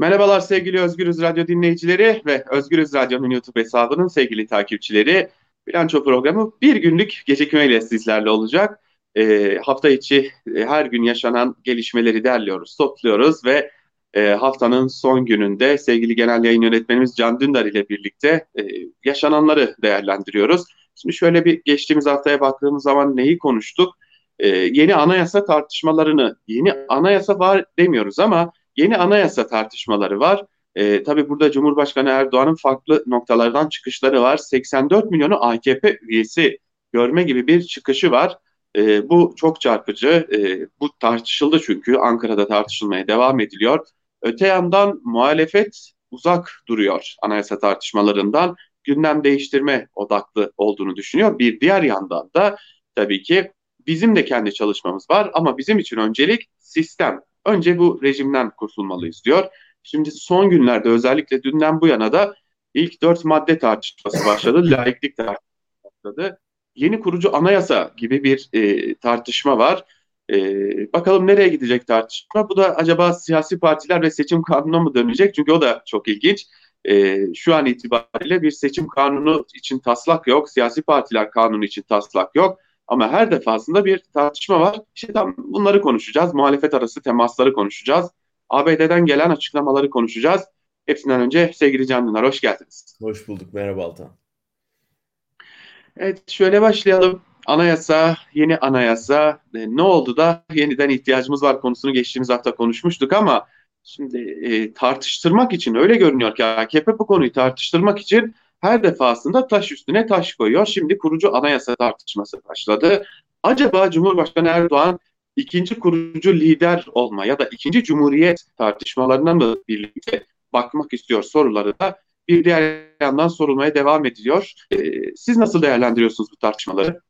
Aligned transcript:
Merhabalar 0.00 0.40
sevgili 0.40 0.80
Özgürüz 0.80 1.22
Radyo 1.22 1.46
dinleyicileri 1.46 2.22
ve 2.26 2.44
Özgürüz 2.50 2.94
Radyo'nun 2.94 3.30
YouTube 3.30 3.60
hesabının 3.60 4.08
sevgili 4.08 4.46
takipçileri. 4.46 5.28
Bilanço 5.66 6.04
programı 6.04 6.52
bir 6.62 6.76
günlük 6.76 7.22
gecikmeyle 7.26 7.80
sizlerle 7.80 8.30
olacak. 8.30 8.80
E, 9.14 9.56
hafta 9.64 9.88
içi 9.88 10.30
e, 10.54 10.64
her 10.64 10.86
gün 10.86 11.02
yaşanan 11.02 11.56
gelişmeleri 11.64 12.24
derliyoruz, 12.24 12.76
topluyoruz 12.76 13.44
ve 13.44 13.70
e, 14.14 14.28
haftanın 14.28 14.88
son 14.88 15.26
gününde 15.26 15.78
sevgili 15.78 16.16
genel 16.16 16.44
yayın 16.44 16.62
yönetmenimiz 16.62 17.16
Can 17.16 17.40
Dündar 17.40 17.66
ile 17.66 17.88
birlikte 17.88 18.46
e, 18.58 18.62
yaşananları 19.04 19.76
değerlendiriyoruz. 19.82 20.64
Şimdi 20.94 21.14
şöyle 21.14 21.44
bir 21.44 21.62
geçtiğimiz 21.64 22.06
haftaya 22.06 22.40
baktığımız 22.40 22.82
zaman 22.82 23.16
neyi 23.16 23.38
konuştuk? 23.38 23.94
E, 24.38 24.48
yeni 24.48 24.94
anayasa 24.94 25.44
tartışmalarını, 25.44 26.36
yeni 26.46 26.72
anayasa 26.88 27.38
var 27.38 27.64
demiyoruz 27.78 28.18
ama 28.18 28.52
yeni 28.78 28.96
anayasa 28.96 29.46
tartışmaları 29.46 30.20
var. 30.20 30.44
E, 30.74 31.02
tabii 31.02 31.28
burada 31.28 31.52
Cumhurbaşkanı 31.52 32.08
Erdoğan'ın 32.08 32.54
farklı 32.54 33.04
noktalardan 33.06 33.68
çıkışları 33.68 34.22
var. 34.22 34.36
84 34.36 35.10
milyonu 35.10 35.44
AKP 35.44 35.98
üyesi 36.02 36.58
görme 36.92 37.22
gibi 37.22 37.46
bir 37.46 37.62
çıkışı 37.62 38.10
var. 38.10 38.38
E, 38.76 39.08
bu 39.08 39.34
çok 39.36 39.60
çarpıcı. 39.60 40.28
E, 40.32 40.66
bu 40.80 40.98
tartışıldı 41.00 41.60
çünkü 41.60 41.96
Ankara'da 41.96 42.48
tartışılmaya 42.48 43.08
devam 43.08 43.40
ediliyor. 43.40 43.86
Öte 44.22 44.46
yandan 44.46 45.00
muhalefet 45.04 45.92
uzak 46.10 46.52
duruyor 46.68 47.14
anayasa 47.22 47.58
tartışmalarından. 47.58 48.56
Gündem 48.84 49.24
değiştirme 49.24 49.88
odaklı 49.94 50.52
olduğunu 50.56 50.96
düşünüyor. 50.96 51.38
Bir 51.38 51.60
diğer 51.60 51.82
yandan 51.82 52.30
da 52.36 52.56
tabii 52.94 53.22
ki 53.22 53.52
bizim 53.86 54.16
de 54.16 54.24
kendi 54.24 54.54
çalışmamız 54.54 55.10
var 55.10 55.30
ama 55.32 55.58
bizim 55.58 55.78
için 55.78 55.96
öncelik 55.96 56.48
sistem. 56.58 57.20
Önce 57.48 57.78
bu 57.78 58.00
rejimden 58.02 58.50
kurtulmalıyız 58.50 59.24
diyor. 59.24 59.44
Şimdi 59.82 60.10
son 60.10 60.50
günlerde 60.50 60.88
özellikle 60.88 61.42
dünden 61.42 61.80
bu 61.80 61.86
yana 61.86 62.12
da 62.12 62.34
ilk 62.74 63.02
dört 63.02 63.24
madde 63.24 63.58
tartışması 63.58 64.26
başladı. 64.26 64.70
Laiklik 64.70 65.16
tartışması 65.16 65.44
başladı. 65.84 66.40
Yeni 66.74 67.00
kurucu 67.00 67.36
anayasa 67.36 67.92
gibi 67.96 68.24
bir 68.24 68.48
e, 68.52 68.94
tartışma 68.94 69.58
var. 69.58 69.84
E, 70.30 70.36
bakalım 70.92 71.26
nereye 71.26 71.48
gidecek 71.48 71.86
tartışma? 71.86 72.48
Bu 72.48 72.56
da 72.56 72.76
acaba 72.76 73.12
siyasi 73.12 73.58
partiler 73.60 74.02
ve 74.02 74.10
seçim 74.10 74.42
kanununa 74.42 74.80
mı 74.80 74.94
dönecek? 74.94 75.34
Çünkü 75.34 75.52
o 75.52 75.60
da 75.60 75.82
çok 75.86 76.08
ilginç. 76.08 76.46
E, 76.84 77.18
şu 77.34 77.54
an 77.54 77.66
itibariyle 77.66 78.42
bir 78.42 78.50
seçim 78.50 78.88
kanunu 78.88 79.46
için 79.54 79.78
taslak 79.78 80.26
yok. 80.26 80.50
Siyasi 80.50 80.82
partiler 80.82 81.30
kanunu 81.30 81.64
için 81.64 81.82
taslak 81.82 82.34
yok. 82.34 82.58
Ama 82.88 83.12
her 83.12 83.30
defasında 83.30 83.84
bir 83.84 84.02
tartışma 84.14 84.60
var. 84.60 84.80
İşte 84.94 85.12
tam 85.12 85.34
bunları 85.38 85.80
konuşacağız. 85.80 86.34
Muhalefet 86.34 86.74
arası 86.74 87.02
temasları 87.02 87.52
konuşacağız. 87.52 88.10
ABD'den 88.48 89.06
gelen 89.06 89.30
açıklamaları 89.30 89.90
konuşacağız. 89.90 90.42
Hepsinden 90.86 91.20
önce 91.20 91.52
sevgili 91.54 91.86
Can 91.86 92.08
Dünar 92.08 92.26
hoş 92.26 92.40
geldiniz. 92.40 92.98
Hoş 93.02 93.28
bulduk. 93.28 93.54
Merhaba 93.54 93.84
Altan. 93.84 94.08
Evet 95.96 96.30
şöyle 96.30 96.62
başlayalım. 96.62 97.22
Anayasa, 97.46 98.16
yeni 98.34 98.58
anayasa 98.58 99.40
e, 99.54 99.76
ne 99.76 99.82
oldu 99.82 100.16
da 100.16 100.44
yeniden 100.54 100.88
ihtiyacımız 100.88 101.42
var 101.42 101.60
konusunu 101.60 101.92
geçtiğimiz 101.92 102.30
hafta 102.30 102.54
konuşmuştuk 102.54 103.12
ama 103.12 103.46
şimdi 103.82 104.18
e, 104.42 104.72
tartıştırmak 104.72 105.52
için 105.52 105.74
öyle 105.74 105.96
görünüyor 105.96 106.34
ki 106.34 106.44
AKP 106.44 106.98
bu 106.98 107.06
konuyu 107.06 107.32
tartıştırmak 107.32 107.98
için 107.98 108.34
her 108.60 108.82
defasında 108.82 109.46
taş 109.46 109.72
üstüne 109.72 110.06
taş 110.06 110.34
koyuyor. 110.34 110.66
Şimdi 110.66 110.98
kurucu 110.98 111.36
anayasa 111.36 111.76
tartışması 111.76 112.44
başladı. 112.48 113.04
Acaba 113.42 113.90
Cumhurbaşkanı 113.90 114.48
Erdoğan 114.48 114.98
ikinci 115.36 115.78
kurucu 115.78 116.34
lider 116.34 116.86
olma 116.92 117.26
ya 117.26 117.38
da 117.38 117.48
ikinci 117.52 117.84
cumhuriyet 117.84 118.44
tartışmalarına 118.56 119.34
mı 119.34 119.56
birlikte 119.68 120.24
bakmak 120.52 120.92
istiyor 120.92 121.22
soruları 121.22 121.78
da 121.78 121.98
bir 122.28 122.44
diğer 122.44 122.84
yandan 123.00 123.28
sorulmaya 123.28 123.74
devam 123.74 124.06
ediliyor. 124.06 124.52
Ee, 124.70 124.76
siz 125.16 125.36
nasıl 125.36 125.62
değerlendiriyorsunuz 125.62 126.30
bu 126.32 126.36
tartışmaları? 126.36 127.00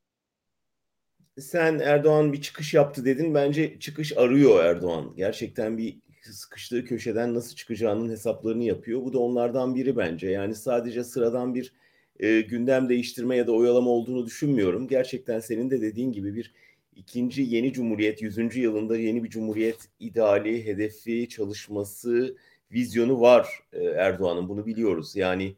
Sen 1.38 1.78
Erdoğan 1.78 2.32
bir 2.32 2.42
çıkış 2.42 2.74
yaptı 2.74 3.04
dedin. 3.04 3.34
Bence 3.34 3.78
çıkış 3.78 4.16
arıyor 4.16 4.64
Erdoğan. 4.64 5.14
Gerçekten 5.16 5.78
bir 5.78 5.98
sıkıştığı 6.32 6.84
köşeden 6.84 7.34
nasıl 7.34 7.56
çıkacağının 7.56 8.10
hesaplarını 8.10 8.64
yapıyor. 8.64 9.04
Bu 9.04 9.12
da 9.12 9.18
onlardan 9.18 9.74
biri 9.74 9.96
bence. 9.96 10.28
Yani 10.28 10.54
sadece 10.54 11.04
sıradan 11.04 11.54
bir 11.54 11.72
e, 12.20 12.40
gündem 12.40 12.88
değiştirme 12.88 13.36
ya 13.36 13.46
da 13.46 13.52
oyalama 13.52 13.90
olduğunu 13.90 14.26
düşünmüyorum. 14.26 14.88
Gerçekten 14.88 15.40
senin 15.40 15.70
de 15.70 15.80
dediğin 15.80 16.12
gibi 16.12 16.34
bir 16.34 16.52
ikinci 16.96 17.42
yeni 17.42 17.72
cumhuriyet, 17.72 18.22
100. 18.22 18.56
yılında 18.56 18.96
yeni 18.96 19.24
bir 19.24 19.30
cumhuriyet 19.30 19.88
ideali, 20.00 20.66
hedefi, 20.66 21.28
çalışması, 21.28 22.36
vizyonu 22.72 23.20
var 23.20 23.48
e, 23.72 23.84
Erdoğan'ın. 23.84 24.48
Bunu 24.48 24.66
biliyoruz. 24.66 25.16
Yani 25.16 25.54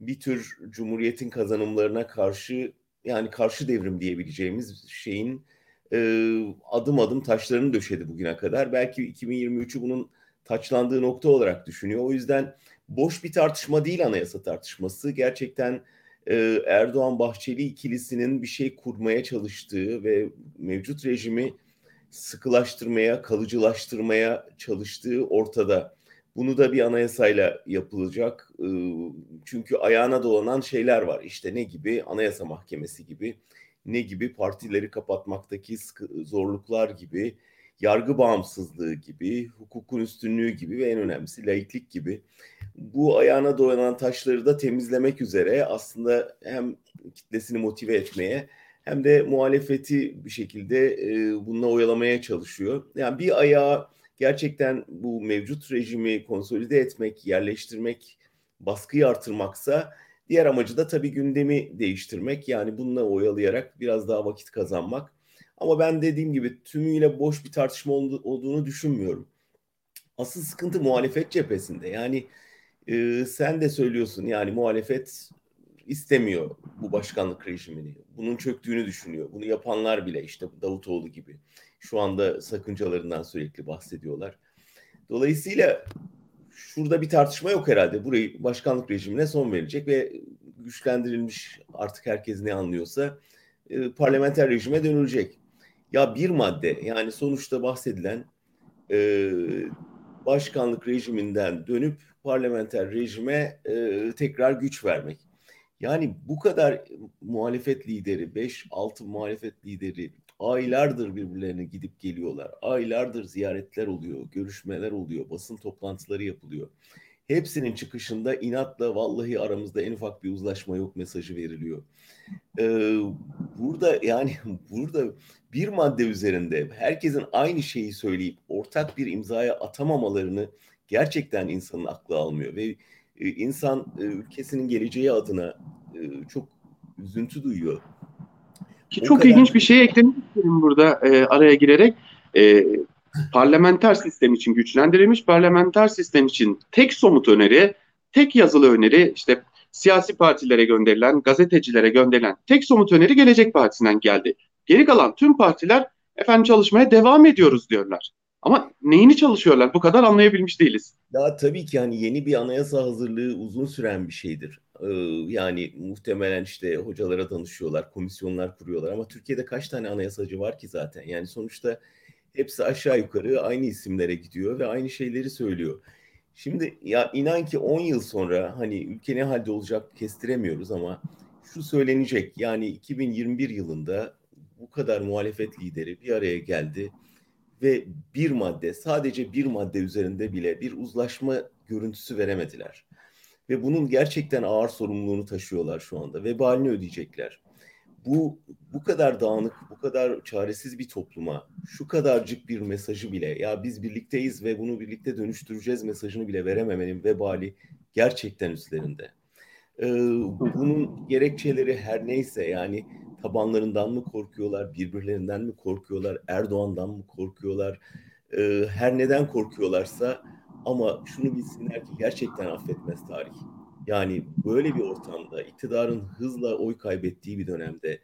bir 0.00 0.20
tür 0.20 0.58
cumhuriyetin 0.70 1.30
kazanımlarına 1.30 2.06
karşı 2.06 2.72
yani 3.04 3.30
karşı 3.30 3.68
devrim 3.68 4.00
diyebileceğimiz 4.00 4.84
şeyin 4.88 5.42
e, 5.94 5.98
adım 6.70 7.00
adım 7.00 7.22
taşlarını 7.22 7.72
döşedi 7.72 8.08
bugüne 8.08 8.36
kadar. 8.36 8.72
Belki 8.72 9.02
2023'ü 9.02 9.82
bunun 9.82 10.10
taçlandığı 10.44 11.02
nokta 11.02 11.28
olarak 11.28 11.66
düşünüyor. 11.66 12.04
O 12.04 12.12
yüzden 12.12 12.54
boş 12.88 13.24
bir 13.24 13.32
tartışma 13.32 13.84
değil 13.84 14.06
anayasa 14.06 14.42
tartışması. 14.42 15.10
Gerçekten 15.10 15.80
e, 16.26 16.58
Erdoğan-Bahçeli 16.66 17.62
ikilisinin 17.62 18.42
bir 18.42 18.46
şey 18.46 18.76
kurmaya 18.76 19.24
çalıştığı 19.24 20.04
ve 20.04 20.28
mevcut 20.58 21.06
rejimi 21.06 21.54
sıkılaştırmaya, 22.10 23.22
kalıcılaştırmaya 23.22 24.46
çalıştığı 24.58 25.26
ortada. 25.26 25.94
Bunu 26.36 26.58
da 26.58 26.72
bir 26.72 26.80
anayasayla 26.80 27.62
yapılacak. 27.66 28.50
E, 28.58 28.66
çünkü 29.44 29.76
ayağına 29.76 30.22
dolanan 30.22 30.60
şeyler 30.60 31.02
var. 31.02 31.24
İşte 31.24 31.54
ne 31.54 31.62
gibi? 31.62 32.02
Anayasa 32.06 32.44
Mahkemesi 32.44 33.06
gibi, 33.06 33.36
ne 33.86 34.00
gibi? 34.00 34.34
Partileri 34.34 34.90
kapatmaktaki 34.90 35.76
zorluklar 36.24 36.90
gibi, 36.90 37.36
yargı 37.80 38.18
bağımsızlığı 38.18 38.94
gibi, 38.94 39.48
hukukun 39.48 40.00
üstünlüğü 40.00 40.50
gibi 40.50 40.78
ve 40.78 40.90
en 40.90 40.98
önemlisi 40.98 41.46
laiklik 41.46 41.90
gibi 41.90 42.22
bu 42.76 43.18
ayağına 43.18 43.58
doyanan 43.58 43.96
taşları 43.96 44.46
da 44.46 44.56
temizlemek 44.56 45.20
üzere 45.20 45.64
aslında 45.64 46.36
hem 46.44 46.76
kitlesini 47.14 47.58
motive 47.58 47.94
etmeye 47.94 48.48
hem 48.82 49.04
de 49.04 49.22
muhalefeti 49.22 50.24
bir 50.24 50.30
şekilde 50.30 50.94
e, 50.94 51.46
bununla 51.46 51.66
oyalamaya 51.66 52.22
çalışıyor. 52.22 52.84
Yani 52.94 53.18
bir 53.18 53.40
ayağı 53.40 53.88
gerçekten 54.16 54.84
bu 54.88 55.20
mevcut 55.20 55.72
rejimi 55.72 56.24
konsolide 56.24 56.78
etmek, 56.78 57.26
yerleştirmek, 57.26 58.18
baskıyı 58.60 59.08
artırmaksa 59.08 59.94
diğer 60.28 60.46
amacı 60.46 60.76
da 60.76 60.86
tabii 60.86 61.10
gündemi 61.10 61.78
değiştirmek. 61.78 62.48
Yani 62.48 62.78
bununla 62.78 63.02
oyalayarak 63.02 63.80
biraz 63.80 64.08
daha 64.08 64.24
vakit 64.24 64.50
kazanmak. 64.50 65.12
Ama 65.58 65.78
ben 65.78 66.02
dediğim 66.02 66.32
gibi 66.32 66.62
tümüyle 66.62 67.18
boş 67.18 67.44
bir 67.44 67.52
tartışma 67.52 67.92
olduğunu 67.92 68.66
düşünmüyorum. 68.66 69.28
Asıl 70.18 70.42
sıkıntı 70.42 70.80
muhalefet 70.80 71.30
cephesinde. 71.30 71.88
Yani 71.88 72.26
e, 72.86 73.24
sen 73.24 73.60
de 73.60 73.68
söylüyorsun 73.68 74.26
yani 74.26 74.50
muhalefet 74.50 75.30
istemiyor 75.86 76.56
bu 76.80 76.92
başkanlık 76.92 77.48
rejimini. 77.48 77.94
Bunun 78.16 78.36
çöktüğünü 78.36 78.86
düşünüyor. 78.86 79.28
Bunu 79.32 79.44
yapanlar 79.44 80.06
bile 80.06 80.22
işte 80.22 80.46
Davutoğlu 80.62 81.08
gibi. 81.08 81.36
Şu 81.80 82.00
anda 82.00 82.40
sakıncalarından 82.40 83.22
sürekli 83.22 83.66
bahsediyorlar. 83.66 84.38
Dolayısıyla 85.10 85.84
şurada 86.74 87.02
bir 87.02 87.08
tartışma 87.08 87.50
yok 87.50 87.68
herhalde. 87.68 88.04
Burayı 88.04 88.44
başkanlık 88.44 88.90
rejimine 88.90 89.26
son 89.26 89.52
verecek 89.52 89.88
ve 89.88 90.12
güçlendirilmiş 90.58 91.60
artık 91.74 92.06
herkes 92.06 92.42
ne 92.42 92.54
anlıyorsa 92.54 93.18
e, 93.70 93.90
parlamenter 93.90 94.50
rejime 94.50 94.84
dönülecek. 94.84 95.38
Ya 95.92 96.14
bir 96.14 96.30
madde 96.30 96.80
yani 96.82 97.12
sonuçta 97.12 97.62
bahsedilen 97.62 98.24
e, 98.90 99.30
başkanlık 100.26 100.88
rejiminden 100.88 101.66
dönüp 101.66 102.00
parlamenter 102.24 102.90
rejime 102.90 103.60
e, 103.64 104.12
tekrar 104.16 104.52
güç 104.52 104.84
vermek. 104.84 105.20
Yani 105.80 106.16
bu 106.24 106.38
kadar 106.38 106.84
muhalefet 107.20 107.88
lideri, 107.88 108.24
5-6 108.24 109.04
muhalefet 109.04 109.66
lideri 109.66 110.12
aylardır 110.38 111.16
birbirlerine 111.16 111.64
gidip 111.64 112.00
geliyorlar. 112.00 112.50
Aylardır 112.62 113.24
ziyaretler 113.24 113.86
oluyor, 113.86 114.26
görüşmeler 114.32 114.92
oluyor, 114.92 115.30
basın 115.30 115.56
toplantıları 115.56 116.24
yapılıyor. 116.24 116.70
Hepsinin 117.28 117.74
çıkışında 117.74 118.34
inatla 118.34 118.94
vallahi 118.94 119.40
aramızda 119.40 119.82
en 119.82 119.92
ufak 119.92 120.22
bir 120.22 120.32
uzlaşma 120.32 120.76
yok 120.76 120.96
mesajı 120.96 121.36
veriliyor. 121.36 121.82
Ee, 122.58 122.98
burada 123.58 123.98
yani 124.02 124.36
burada 124.70 125.04
bir 125.52 125.68
madde 125.68 126.04
üzerinde 126.04 126.70
herkesin 126.78 127.24
aynı 127.32 127.62
şeyi 127.62 127.92
söyleyip 127.92 128.38
ortak 128.48 128.98
bir 128.98 129.06
imzaya 129.06 129.54
atamamalarını 129.54 130.50
gerçekten 130.88 131.48
insanın 131.48 131.84
aklı 131.84 132.16
almıyor 132.16 132.56
ve 132.56 132.64
e, 133.20 133.28
insan 133.28 133.86
e, 133.98 134.02
ülkesinin 134.02 134.68
geleceği 134.68 135.12
adına 135.12 135.58
e, 135.94 136.28
çok 136.28 136.48
üzüntü 136.98 137.42
duyuyor. 137.42 137.82
Ki 138.90 139.00
çok 139.00 139.18
kadar... 139.18 139.30
ilginç 139.30 139.54
bir 139.54 139.60
şey 139.60 139.82
eklemek 139.82 140.14
istedim 140.28 140.62
burada 140.62 141.00
e, 141.02 141.24
araya 141.24 141.54
girerek. 141.54 141.94
E, 142.36 142.66
parlamenter 143.32 143.94
sistem 143.94 144.34
için 144.34 144.54
güçlendirilmiş 144.54 145.24
parlamenter 145.24 145.88
sistem 145.88 146.26
için 146.26 146.60
tek 146.72 146.92
somut 146.92 147.28
öneri, 147.28 147.74
tek 148.12 148.36
yazılı 148.36 148.72
öneri 148.72 149.12
işte 149.16 149.42
siyasi 149.72 150.16
partilere 150.16 150.64
gönderilen, 150.64 151.20
gazetecilere 151.20 151.88
gönderilen 151.88 152.36
tek 152.46 152.64
somut 152.64 152.92
öneri 152.92 153.16
Gelecek 153.16 153.54
Partisi'nden 153.54 154.00
geldi. 154.00 154.34
Geri 154.66 154.84
kalan 154.84 155.14
tüm 155.14 155.36
partiler 155.36 155.86
efendim 156.16 156.44
çalışmaya 156.44 156.90
devam 156.90 157.26
ediyoruz 157.26 157.70
diyorlar. 157.70 158.10
Ama 158.42 158.70
neyini 158.82 159.16
çalışıyorlar? 159.16 159.74
Bu 159.74 159.80
kadar 159.80 160.02
anlayabilmiş 160.02 160.60
değiliz. 160.60 160.94
Daha 161.12 161.36
tabii 161.36 161.66
ki 161.66 161.76
yani 161.76 162.02
yeni 162.02 162.26
bir 162.26 162.34
anayasa 162.34 162.82
hazırlığı 162.82 163.36
uzun 163.36 163.66
süren 163.66 164.08
bir 164.08 164.12
şeydir. 164.12 164.60
Yani 165.26 165.72
muhtemelen 165.78 166.44
işte 166.44 166.76
hocalara 166.76 167.30
danışıyorlar, 167.30 167.90
komisyonlar 167.90 168.58
kuruyorlar 168.58 168.92
ama 168.92 169.08
Türkiye'de 169.08 169.44
kaç 169.44 169.68
tane 169.68 169.88
anayasacı 169.88 170.40
var 170.40 170.58
ki 170.58 170.68
zaten? 170.68 171.02
Yani 171.02 171.26
sonuçta 171.26 171.80
hepsi 172.32 172.64
aşağı 172.64 172.98
yukarı 172.98 173.42
aynı 173.42 173.66
isimlere 173.66 174.14
gidiyor 174.14 174.58
ve 174.58 174.66
aynı 174.66 174.90
şeyleri 174.90 175.30
söylüyor. 175.30 175.80
Şimdi 176.34 176.78
ya 176.82 177.10
inan 177.12 177.46
ki 177.46 177.58
10 177.58 177.80
yıl 177.80 178.00
sonra 178.00 178.58
hani 178.58 178.84
ülke 178.84 179.16
ne 179.16 179.24
halde 179.24 179.50
olacak 179.50 179.96
kestiremiyoruz 179.96 180.70
ama 180.72 181.02
şu 181.44 181.62
söylenecek 181.62 182.38
yani 182.38 182.66
2021 182.66 183.50
yılında 183.50 184.14
bu 184.60 184.70
kadar 184.70 185.00
muhalefet 185.00 185.60
lideri 185.60 186.00
bir 186.00 186.10
araya 186.10 186.38
geldi 186.38 186.92
ve 187.62 187.84
bir 188.14 188.30
madde 188.30 188.74
sadece 188.74 189.32
bir 189.32 189.46
madde 189.46 189.78
üzerinde 189.78 190.32
bile 190.32 190.60
bir 190.60 190.72
uzlaşma 190.72 191.42
görüntüsü 191.68 192.18
veremediler. 192.18 192.84
Ve 193.50 193.62
bunun 193.62 193.88
gerçekten 193.88 194.42
ağır 194.42 194.68
sorumluluğunu 194.68 195.24
taşıyorlar 195.24 195.80
şu 195.80 196.00
anda. 196.00 196.24
Vebalini 196.24 196.70
ödeyecekler. 196.70 197.40
Bu 198.06 198.38
bu 198.72 198.84
kadar 198.84 199.20
dağınık, 199.20 199.54
bu 199.70 199.78
kadar 199.78 200.24
çaresiz 200.24 200.78
bir 200.78 200.88
topluma 200.88 201.48
şu 201.66 201.88
kadarcık 201.88 202.48
bir 202.48 202.60
mesajı 202.60 203.12
bile 203.12 203.26
ya 203.26 203.62
biz 203.62 203.82
birlikteyiz 203.82 204.44
ve 204.44 204.58
bunu 204.58 204.80
birlikte 204.80 205.16
dönüştüreceğiz 205.16 205.84
mesajını 205.84 206.28
bile 206.28 206.44
verememenin 206.44 207.04
vebali 207.04 207.54
gerçekten 207.94 208.50
üstlerinde. 208.50 209.10
Ee, 209.78 209.86
bunun 210.40 211.08
gerekçeleri 211.08 211.76
her 211.76 212.06
neyse 212.06 212.46
yani 212.46 212.86
tabanlarından 213.22 213.90
mı 213.90 214.04
korkuyorlar, 214.04 214.74
birbirlerinden 214.74 215.40
mi 215.40 215.56
korkuyorlar, 215.56 216.18
Erdoğan'dan 216.28 216.90
mı 216.90 217.06
korkuyorlar, 217.06 217.80
ee, 218.38 218.64
her 218.68 218.98
neden 218.98 219.26
korkuyorlarsa 219.26 220.22
ama 220.66 221.00
şunu 221.04 221.36
bilsinler 221.36 221.86
ki 221.86 221.92
gerçekten 221.98 222.46
affetmez 222.46 223.06
tarih. 223.08 223.32
Yani 223.86 224.24
böyle 224.44 224.74
bir 224.74 224.80
ortamda 224.80 225.42
iktidarın 225.42 226.00
hızla 226.00 226.56
oy 226.56 226.78
kaybettiği 226.78 227.38
bir 227.38 227.46
dönemde 227.46 227.98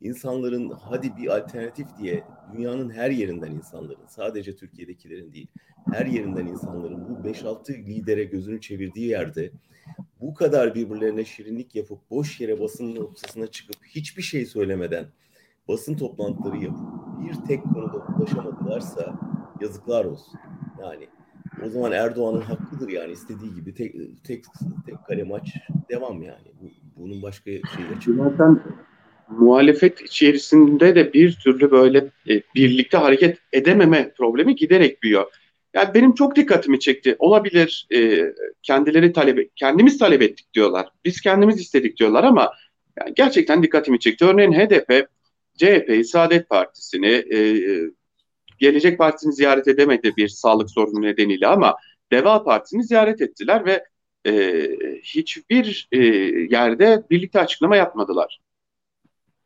insanların 0.00 0.70
hadi 0.70 1.16
bir 1.16 1.36
alternatif 1.36 1.86
diye 1.98 2.24
dünyanın 2.52 2.90
her 2.90 3.10
yerinden 3.10 3.52
insanların 3.52 4.06
sadece 4.06 4.56
Türkiye'dekilerin 4.56 5.32
değil 5.32 5.48
her 5.92 6.06
yerinden 6.06 6.46
insanların 6.46 7.08
bu 7.08 7.28
5-6 7.28 7.72
lidere 7.72 8.24
gözünü 8.24 8.60
çevirdiği 8.60 9.08
yerde 9.08 9.50
bu 10.20 10.34
kadar 10.34 10.74
birbirlerine 10.74 11.24
şirinlik 11.24 11.74
yapıp 11.74 12.10
boş 12.10 12.40
yere 12.40 12.60
basının 12.60 12.96
ortasına 12.96 13.46
çıkıp 13.46 13.76
hiçbir 13.86 14.22
şey 14.22 14.46
söylemeden 14.46 15.06
basın 15.68 15.96
toplantıları 15.96 16.56
yapıp 16.56 16.86
bir 17.20 17.46
tek 17.46 17.62
konuda 17.62 18.06
ulaşamadılarsa 18.18 19.14
yazıklar 19.60 20.04
olsun. 20.04 20.40
Yani 20.80 21.08
o 21.66 21.68
zaman 21.68 21.92
Erdoğan'ın 21.92 22.40
hakkıdır 22.40 22.88
yani 22.88 23.12
istediği 23.12 23.54
gibi 23.54 23.74
tek 23.74 23.94
tek, 24.24 24.44
tek 24.86 25.06
kale 25.08 25.22
maç 25.22 25.48
devam 25.90 26.22
yani. 26.22 26.52
Bunun 26.96 27.22
başka 27.22 27.50
şeyi 27.50 28.16
Zaten 28.16 28.62
muhalefet 29.28 30.00
içerisinde 30.00 30.94
de 30.94 31.12
bir 31.12 31.32
türlü 31.32 31.70
böyle 31.70 31.98
e, 32.28 32.42
birlikte 32.54 32.96
hareket 32.96 33.38
edememe 33.52 34.12
problemi 34.16 34.56
giderek 34.56 35.02
büyüyor. 35.02 35.26
Yani 35.74 35.94
benim 35.94 36.14
çok 36.14 36.36
dikkatimi 36.36 36.80
çekti. 36.80 37.16
Olabilir 37.18 37.86
e, 37.94 38.20
kendileri 38.62 39.12
talep 39.12 39.56
kendimiz 39.56 39.98
talep 39.98 40.22
ettik 40.22 40.54
diyorlar. 40.54 40.88
Biz 41.04 41.20
kendimiz 41.20 41.60
istedik 41.60 41.96
diyorlar 41.96 42.24
ama 42.24 42.52
yani 43.00 43.14
gerçekten 43.14 43.62
dikkatimi 43.62 44.00
çekti. 44.00 44.24
Örneğin 44.24 44.52
HDP, 44.52 45.08
CHP'yi, 45.56 46.04
Saadet 46.04 46.48
Partisi'ni, 46.48 47.24
e, 47.32 47.38
Gelecek 48.58 48.98
Partisi'ni 48.98 49.32
ziyaret 49.32 49.68
edemedi 49.68 50.12
bir 50.16 50.28
sağlık 50.28 50.70
sorunu 50.70 51.02
nedeniyle 51.02 51.46
ama 51.46 51.76
Deva 52.12 52.44
Partisi'ni 52.44 52.84
ziyaret 52.84 53.20
ettiler 53.20 53.64
ve 53.64 53.84
e, 54.26 54.68
hiçbir 55.02 55.88
e, 55.92 55.98
yerde 56.50 57.02
birlikte 57.10 57.40
açıklama 57.40 57.76
yapmadılar. 57.76 58.40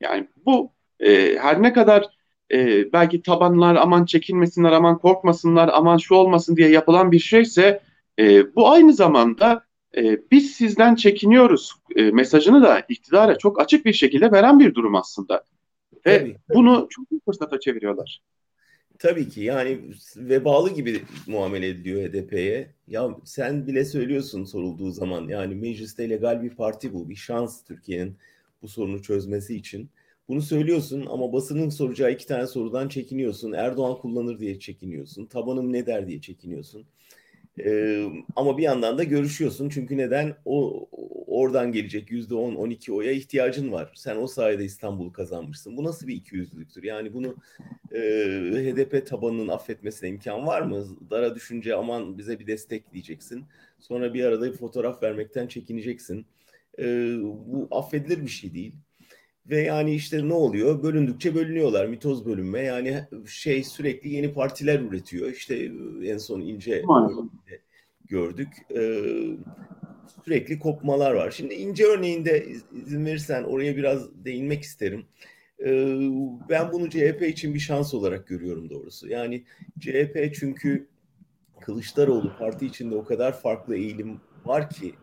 Yani 0.01 0.29
bu 0.47 0.73
e, 1.01 1.39
her 1.39 1.63
ne 1.63 1.73
kadar 1.73 2.07
e, 2.53 2.93
belki 2.93 3.23
tabanlar 3.23 3.77
aman 3.77 4.05
çekinmesinler, 4.05 4.73
aman 4.73 4.99
korkmasınlar, 4.99 5.71
aman 5.73 5.97
şu 5.97 6.15
olmasın 6.15 6.57
diye 6.57 6.69
yapılan 6.69 7.13
bir 7.13 7.19
şeyse 7.19 7.81
e, 8.19 8.55
bu 8.55 8.71
aynı 8.71 8.93
zamanda 8.93 9.65
e, 9.97 10.31
biz 10.31 10.51
sizden 10.51 10.95
çekiniyoruz 10.95 11.75
e, 11.97 12.03
mesajını 12.11 12.63
da 12.63 12.81
iktidara 12.89 13.39
çok 13.39 13.61
açık 13.61 13.85
bir 13.85 13.93
şekilde 13.93 14.33
veren 14.33 14.61
bir 14.61 14.75
durum 14.75 14.95
aslında. 14.95 15.45
Ve 16.07 16.19
tabii, 16.19 16.37
tabii. 16.49 16.59
bunu 16.59 16.87
çok 16.91 17.11
bir 17.11 17.21
fırsata 17.25 17.61
çeviriyorlar. 17.61 18.23
Tabii 18.99 19.29
ki 19.29 19.41
yani 19.41 19.81
vebalı 20.17 20.75
gibi 20.75 21.03
muamele 21.27 21.69
ediliyor 21.69 22.03
HDP'ye. 22.11 22.75
Ya 22.89 23.17
sen 23.25 23.67
bile 23.67 23.85
söylüyorsun 23.85 24.45
sorulduğu 24.45 24.91
zaman 24.91 25.29
yani 25.29 25.55
mecliste 25.55 26.11
legal 26.11 26.43
bir 26.43 26.51
parti 26.51 26.93
bu. 26.95 27.09
Bir 27.09 27.15
şans 27.17 27.65
Türkiye'nin 27.65 28.17
bu 28.63 28.69
sorunu 28.69 29.03
çözmesi 29.03 29.57
için. 29.57 29.91
Bunu 30.29 30.43
söylüyorsun 30.43 31.07
ama 31.11 31.33
basının 31.33 31.69
soracağı 31.69 32.13
iki 32.13 32.27
tane 32.27 32.47
sorudan 32.47 32.89
çekiniyorsun. 32.89 33.53
Erdoğan 33.53 33.99
kullanır 33.99 34.39
diye 34.39 34.59
çekiniyorsun. 34.59 35.27
Tabanım 35.27 35.73
ne 35.73 35.87
der 35.87 36.07
diye 36.09 36.21
çekiniyorsun. 36.21 36.87
Ee, 37.65 38.05
ama 38.37 38.59
bir 38.59 38.63
yandan 38.63 38.99
da 38.99 39.05
görüşüyorsun. 39.05 39.69
Çünkü 39.69 39.97
neden? 39.97 40.37
O 40.45 40.89
oradan 41.27 41.73
gelecek 41.73 42.11
yüzde 42.11 42.35
on, 42.35 42.55
on 42.55 42.71
iki 42.71 42.93
oya 42.93 43.13
ihtiyacın 43.13 43.73
var. 43.73 43.93
Sen 43.97 44.17
o 44.17 44.27
sayede 44.27 44.65
İstanbul'u 44.65 45.13
kazanmışsın. 45.13 45.77
Bu 45.77 45.85
nasıl 45.85 46.07
bir 46.07 46.15
ikiyüzlülüktür? 46.15 46.83
Yani 46.83 47.15
bunu 47.15 47.37
e, 47.95 47.99
HDP 48.55 49.07
tabanının 49.07 49.49
affetmesine 49.49 50.09
imkan 50.09 50.47
var 50.47 50.63
mı? 50.63 50.87
Dara 51.11 51.35
düşünce 51.35 51.75
aman 51.75 52.19
bize 52.19 52.39
bir 52.39 52.47
destek 52.47 52.93
diyeceksin. 52.93 53.45
Sonra 53.79 54.15
bir 54.15 54.25
arada 54.25 54.53
bir 54.53 54.57
fotoğraf 54.57 55.03
vermekten 55.03 55.47
çekineceksin. 55.47 56.27
E, 56.79 56.85
bu 57.23 57.69
affedilir 57.71 58.23
bir 58.23 58.29
şey 58.29 58.55
değil. 58.55 58.75
Ve 59.51 59.61
yani 59.61 59.95
işte 59.95 60.29
ne 60.29 60.33
oluyor? 60.33 60.83
Bölündükçe 60.83 61.35
bölünüyorlar. 61.35 61.87
Mitoz 61.87 62.27
bölünme. 62.27 62.61
Yani 62.61 63.05
şey 63.27 63.65
sürekli 63.65 64.15
yeni 64.15 64.33
partiler 64.33 64.81
üretiyor. 64.81 65.33
İşte 65.33 65.73
en 66.05 66.19
son 66.19 66.41
ince 66.41 66.83
gördük. 68.09 68.49
Ee, 68.77 69.03
sürekli 70.25 70.59
kopmalar 70.59 71.15
var. 71.15 71.31
Şimdi 71.31 71.55
ince 71.55 71.85
örneğinde 71.85 72.47
izin 72.87 73.07
verirsen 73.07 73.43
oraya 73.43 73.77
biraz 73.77 74.25
değinmek 74.25 74.63
isterim. 74.63 75.07
Ee, 75.65 75.99
ben 76.49 76.73
bunu 76.73 76.91
CHP 76.91 77.23
için 77.23 77.55
bir 77.55 77.59
şans 77.59 77.95
olarak 77.95 78.27
görüyorum 78.27 78.71
doğrusu. 78.71 79.09
Yani 79.09 79.45
CHP 79.81 80.35
çünkü 80.35 80.89
Kılıçdaroğlu 81.61 82.33
parti 82.39 82.67
içinde 82.67 82.95
o 82.95 83.05
kadar 83.05 83.41
farklı 83.41 83.77
eğilim 83.77 84.21
var 84.45 84.71
ki 84.71 84.95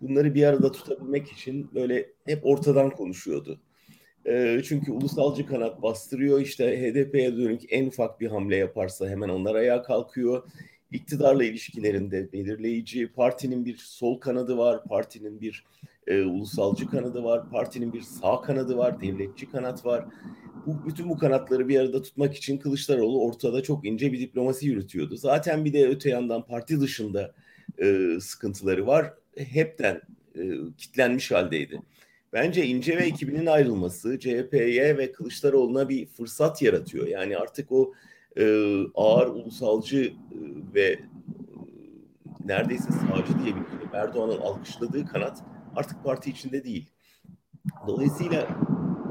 bunları 0.00 0.34
bir 0.34 0.44
arada 0.44 0.72
tutabilmek 0.72 1.32
için 1.32 1.70
böyle 1.74 2.10
hep 2.24 2.46
ortadan 2.46 2.90
konuşuyordu. 2.90 3.60
E, 4.26 4.60
çünkü 4.64 4.92
ulusalcı 4.92 5.46
kanat 5.46 5.82
bastırıyor. 5.82 6.40
İşte 6.40 6.80
HDP'ye 6.80 7.36
dönük 7.36 7.62
en 7.70 7.86
ufak 7.86 8.20
bir 8.20 8.28
hamle 8.28 8.56
yaparsa 8.56 9.08
hemen 9.08 9.28
onlar 9.28 9.54
ayağa 9.54 9.82
kalkıyor. 9.82 10.42
İktidarla 10.90 11.44
ilişkilerinde 11.44 12.32
belirleyici. 12.32 13.12
Partinin 13.12 13.64
bir 13.64 13.76
sol 13.76 14.20
kanadı 14.20 14.58
var, 14.58 14.84
partinin 14.84 15.40
bir 15.40 15.64
e, 16.06 16.22
ulusalcı 16.22 16.90
kanadı 16.90 17.24
var, 17.24 17.50
partinin 17.50 17.92
bir 17.92 18.00
sağ 18.00 18.40
kanadı 18.40 18.76
var, 18.76 19.00
devletçi 19.00 19.50
kanat 19.50 19.86
var. 19.86 20.04
Bu 20.66 20.86
bütün 20.86 21.08
bu 21.08 21.18
kanatları 21.18 21.68
bir 21.68 21.80
arada 21.80 22.02
tutmak 22.02 22.34
için 22.34 22.58
Kılıçdaroğlu 22.58 23.24
ortada 23.24 23.62
çok 23.62 23.86
ince 23.86 24.12
bir 24.12 24.20
diplomasi 24.20 24.66
yürütüyordu. 24.66 25.16
Zaten 25.16 25.64
bir 25.64 25.72
de 25.72 25.88
öte 25.88 26.10
yandan 26.10 26.46
parti 26.46 26.80
dışında 26.80 27.34
e, 27.78 28.08
sıkıntıları 28.20 28.86
var. 28.86 29.14
Hepten 29.36 30.00
e, 30.38 30.42
kitlenmiş 30.78 31.30
haldeydi. 31.30 31.80
Bence 32.34 32.66
İnce 32.66 32.96
ve 32.96 33.02
ekibinin 33.04 33.46
ayrılması 33.46 34.18
CHP'ye 34.18 34.98
ve 34.98 35.12
Kılıçdaroğlu'na 35.12 35.88
bir 35.88 36.06
fırsat 36.06 36.62
yaratıyor. 36.62 37.06
Yani 37.06 37.38
artık 37.38 37.72
o 37.72 37.92
e, 38.38 38.44
ağır 38.94 39.26
ulusalcı 39.26 40.04
e, 40.04 40.12
ve 40.74 40.82
e, 40.82 40.98
neredeyse 42.44 42.88
sağcı 42.92 43.38
diyebilirim 43.44 43.90
Erdoğan'ın 43.92 44.38
alkışladığı 44.38 45.06
kanat 45.06 45.42
artık 45.76 46.04
parti 46.04 46.30
içinde 46.30 46.64
değil. 46.64 46.90
Dolayısıyla 47.86 48.48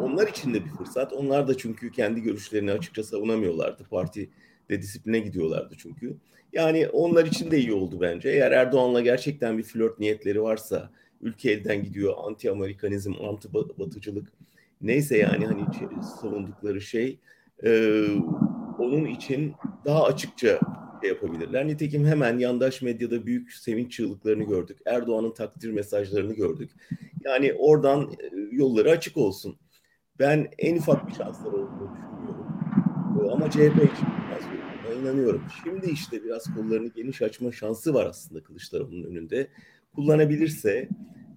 onlar 0.01 0.27
için 0.27 0.53
de 0.53 0.65
bir 0.65 0.69
fırsat. 0.69 1.13
Onlar 1.13 1.47
da 1.47 1.57
çünkü 1.57 1.91
kendi 1.91 2.21
görüşlerini 2.21 2.71
açıkça 2.71 3.03
savunamıyorlardı. 3.03 3.83
Parti 3.83 4.29
de 4.69 4.81
disipline 4.81 5.19
gidiyorlardı 5.19 5.75
çünkü. 5.77 6.17
Yani 6.53 6.87
onlar 6.87 7.25
için 7.25 7.51
de 7.51 7.59
iyi 7.59 7.73
oldu 7.73 8.01
bence. 8.01 8.29
Eğer 8.29 8.51
Erdoğan'la 8.51 9.01
gerçekten 9.01 9.57
bir 9.57 9.63
flört 9.63 9.99
niyetleri 9.99 10.41
varsa 10.41 10.89
ülke 11.23 11.51
elden 11.51 11.83
gidiyor. 11.83 12.13
Anti 12.17 12.51
Amerikanizm, 12.51 13.13
anti 13.29 13.53
batıcılık 13.53 14.33
neyse 14.81 15.17
yani 15.17 15.45
hani 15.45 15.65
savundukları 16.21 16.81
şey 16.81 17.19
e, 17.65 18.03
onun 18.79 19.05
için 19.05 19.53
daha 19.85 20.03
açıkça 20.03 20.59
şey 21.01 21.09
yapabilirler. 21.09 21.67
Nitekim 21.67 22.05
hemen 22.05 22.37
yandaş 22.37 22.81
medyada 22.81 23.25
büyük 23.25 23.53
sevinç 23.53 23.91
çığlıklarını 23.91 24.43
gördük. 24.43 24.77
Erdoğan'ın 24.85 25.33
takdir 25.33 25.71
mesajlarını 25.71 26.33
gördük. 26.33 26.71
Yani 27.25 27.53
oradan 27.53 28.01
e, 28.01 28.29
yolları 28.51 28.91
açık 28.91 29.17
olsun. 29.17 29.57
Ben 30.19 30.47
en 30.57 30.77
ufak 30.77 31.07
bir 31.07 31.13
şansları 31.13 31.55
olduğunu 31.55 31.91
düşünmüyorum. 31.95 32.45
E, 33.25 33.31
ama 33.31 33.49
CHP 33.51 33.93
için 33.93 34.07
biraz 34.29 34.43
inanıyorum. 35.01 35.43
Şimdi 35.63 35.89
işte 35.89 36.23
biraz 36.23 36.53
kollarını 36.55 36.87
geniş 36.87 37.21
açma 37.21 37.51
şansı 37.51 37.93
var 37.93 38.05
aslında 38.05 38.43
Kılıçdaroğlu'nun 38.43 39.03
önünde. 39.03 39.47
Kullanabilirse 39.95 40.89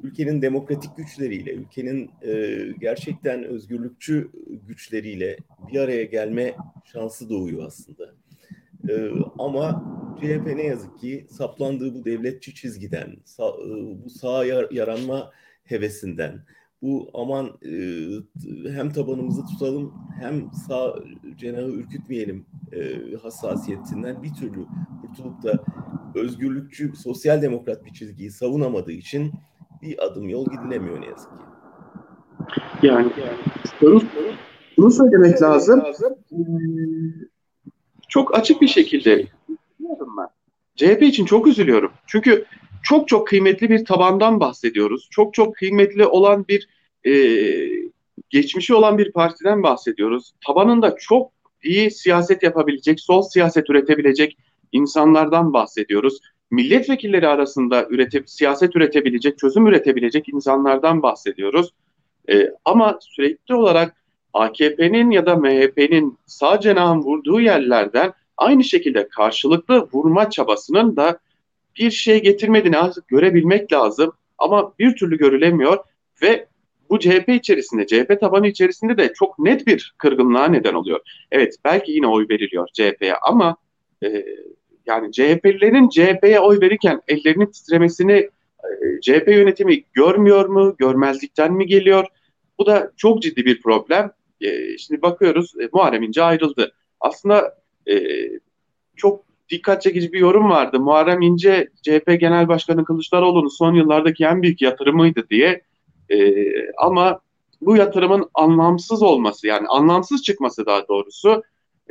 ülkenin 0.03 0.43
demokratik 0.43 0.97
güçleriyle, 0.97 1.53
ülkenin 1.53 2.11
e, 2.23 2.63
gerçekten 2.81 3.45
özgürlükçü 3.45 4.31
güçleriyle 4.67 5.37
bir 5.73 5.81
araya 5.81 6.05
gelme 6.05 6.55
şansı 6.85 7.31
doğuyor 7.31 7.67
aslında. 7.67 8.15
E, 8.89 9.11
ama 9.39 9.85
CHP 10.21 10.47
ne 10.57 10.63
yazık 10.63 10.99
ki 10.99 11.27
saplandığı 11.31 11.95
bu 11.95 12.05
devletçi 12.05 12.55
çizgiden, 12.55 13.17
sa, 13.25 13.45
e, 13.49 14.05
bu 14.05 14.11
sağa 14.11 14.45
yar, 14.45 14.71
yaranma 14.71 15.31
hevesinden, 15.65 16.45
bu 16.83 17.11
aman 17.15 17.47
e, 18.67 18.71
hem 18.71 18.93
tabanımızı 18.93 19.47
tutalım 19.47 19.95
hem 20.21 20.53
sağ 20.53 20.95
cenahı 21.37 21.71
ürkütmeyelim 21.71 22.47
e, 22.73 23.17
hassasiyetinden 23.23 24.23
bir 24.23 24.35
türlü 24.35 24.67
kurtulup 25.01 25.43
da 25.43 25.65
özgürlükçü, 26.15 26.93
sosyal 26.97 27.43
demokrat 27.43 27.85
bir 27.85 27.93
çizgiyi 27.93 28.31
savunamadığı 28.31 28.93
için 28.93 29.33
bir 29.83 30.05
adım 30.07 30.29
yol 30.29 30.47
gidilemiyor 30.51 31.01
ne 31.01 31.07
yazık 31.07 31.31
ki. 31.31 31.47
Yani, 32.83 33.13
bunu, 33.81 34.03
bunu 34.77 34.91
söylemek 34.91 35.43
lazım. 35.43 35.83
Çok 38.09 38.39
açık 38.39 38.63
bir 38.63 38.69
şekilde 38.69 39.27
ben. 39.81 40.29
CHP 40.77 41.03
için 41.03 41.25
çok 41.25 41.47
üzülüyorum. 41.47 41.93
Çünkü 42.07 42.45
çok 42.87 43.09
çok 43.09 43.27
kıymetli 43.29 43.71
bir 43.71 43.85
tabandan 43.85 44.41
bahsediyoruz. 44.41 45.09
Çok 45.11 45.35
çok 45.35 45.57
kıymetli 45.57 46.07
olan 46.07 46.49
bir 46.49 46.69
e, 47.07 47.13
geçmişi 48.31 48.75
olan 48.75 48.99
bir 48.99 49.13
partiden 49.13 49.63
bahsediyoruz. 49.63 50.33
Tabanında 50.47 50.97
çok 50.99 51.31
iyi 51.65 51.91
siyaset 51.91 52.43
yapabilecek, 52.43 53.01
sol 53.01 53.23
siyaset 53.23 53.71
üretebilecek 53.71 54.39
insanlardan 54.73 55.53
bahsediyoruz. 55.53 56.21
Milletvekilleri 56.51 57.29
arasında 57.29 57.87
ürete, 57.91 58.23
siyaset 58.27 58.77
üretebilecek, 58.77 59.39
çözüm 59.39 59.67
üretebilecek 59.67 60.29
insanlardan 60.29 61.03
bahsediyoruz. 61.03 61.71
E, 62.31 62.51
ama 62.65 62.99
sürekli 63.01 63.55
olarak 63.55 63.97
AKP'nin 64.33 65.11
ya 65.11 65.27
da 65.27 65.37
MHP'nin 65.37 66.19
sağ 66.27 66.61
cenahın 66.61 67.03
vurduğu 67.03 67.41
yerlerden 67.41 68.13
aynı 68.37 68.65
şekilde 68.65 69.09
karşılıklı 69.09 69.89
vurma 69.93 70.31
çabasının 70.31 70.97
da 70.97 71.19
bir 71.79 71.91
şey 71.91 72.23
getirmediğini 72.23 72.79
artık 72.79 73.09
görebilmek 73.09 73.73
lazım. 73.73 74.13
Ama 74.39 74.73
bir 74.79 74.97
türlü 74.97 75.19
görülemiyor 75.19 75.79
ve 76.23 76.47
bu 76.91 76.99
CHP 76.99 77.29
içerisinde, 77.29 77.87
CHP 77.87 78.21
tabanı 78.21 78.49
içerisinde 78.49 78.97
de 78.97 79.13
çok 79.13 79.39
net 79.39 79.67
bir 79.67 79.95
kırgınlığa 79.99 80.49
neden 80.49 80.75
oluyor. 80.75 81.01
Evet 81.31 81.55
belki 81.65 81.93
yine 81.93 82.07
oy 82.07 82.27
veriliyor 82.31 82.69
CHP'ye 82.73 83.15
ama 83.23 83.57
e, 84.05 84.25
yani 84.87 85.13
CHP'lilerin 85.13 85.89
CHP'ye 85.89 86.41
oy 86.41 86.61
verirken 86.61 87.01
ellerinin 87.09 87.47
titremesini 87.47 88.13
e, 88.13 89.01
CHP 89.03 89.29
yönetimi 89.29 89.85
görmüyor 89.93 90.47
mu, 90.47 90.77
görmezlikten 90.79 91.53
mi 91.53 91.67
geliyor? 91.67 92.07
Bu 92.59 92.67
da 92.67 92.93
çok 92.97 93.23
ciddi 93.23 93.45
bir 93.45 93.63
problem. 93.63 94.13
E, 94.41 94.79
şimdi 94.79 95.03
bakıyoruz 95.03 95.53
e, 95.61 95.69
Muharrem 95.73 96.03
İnce 96.03 96.23
ayrıldı. 96.23 96.73
Aslında 97.01 97.59
e, 97.89 97.97
çok 98.97 99.26
dikkat 99.51 99.83
çekici 99.83 100.13
bir 100.13 100.19
yorum 100.19 100.51
vardı. 100.51 100.81
Muharrem 100.81 101.23
İnce 101.23 101.69
CHP 101.83 102.21
Genel 102.21 102.49
Başkanı 102.49 102.85
Kılıçdaroğlu'nun 102.85 103.49
son 103.49 103.75
yıllardaki 103.75 104.25
en 104.25 104.43
büyük 104.43 104.63
yatırımıydı 104.63 105.29
diye. 105.31 105.63
E, 106.11 106.35
ama 106.79 107.21
bu 107.61 107.77
yatırımın 107.77 108.31
anlamsız 108.35 109.03
olması 109.03 109.47
yani 109.47 109.69
anlamsız 109.69 110.23
çıkması 110.23 110.67
daha 110.67 110.89
doğrusu 110.89 111.43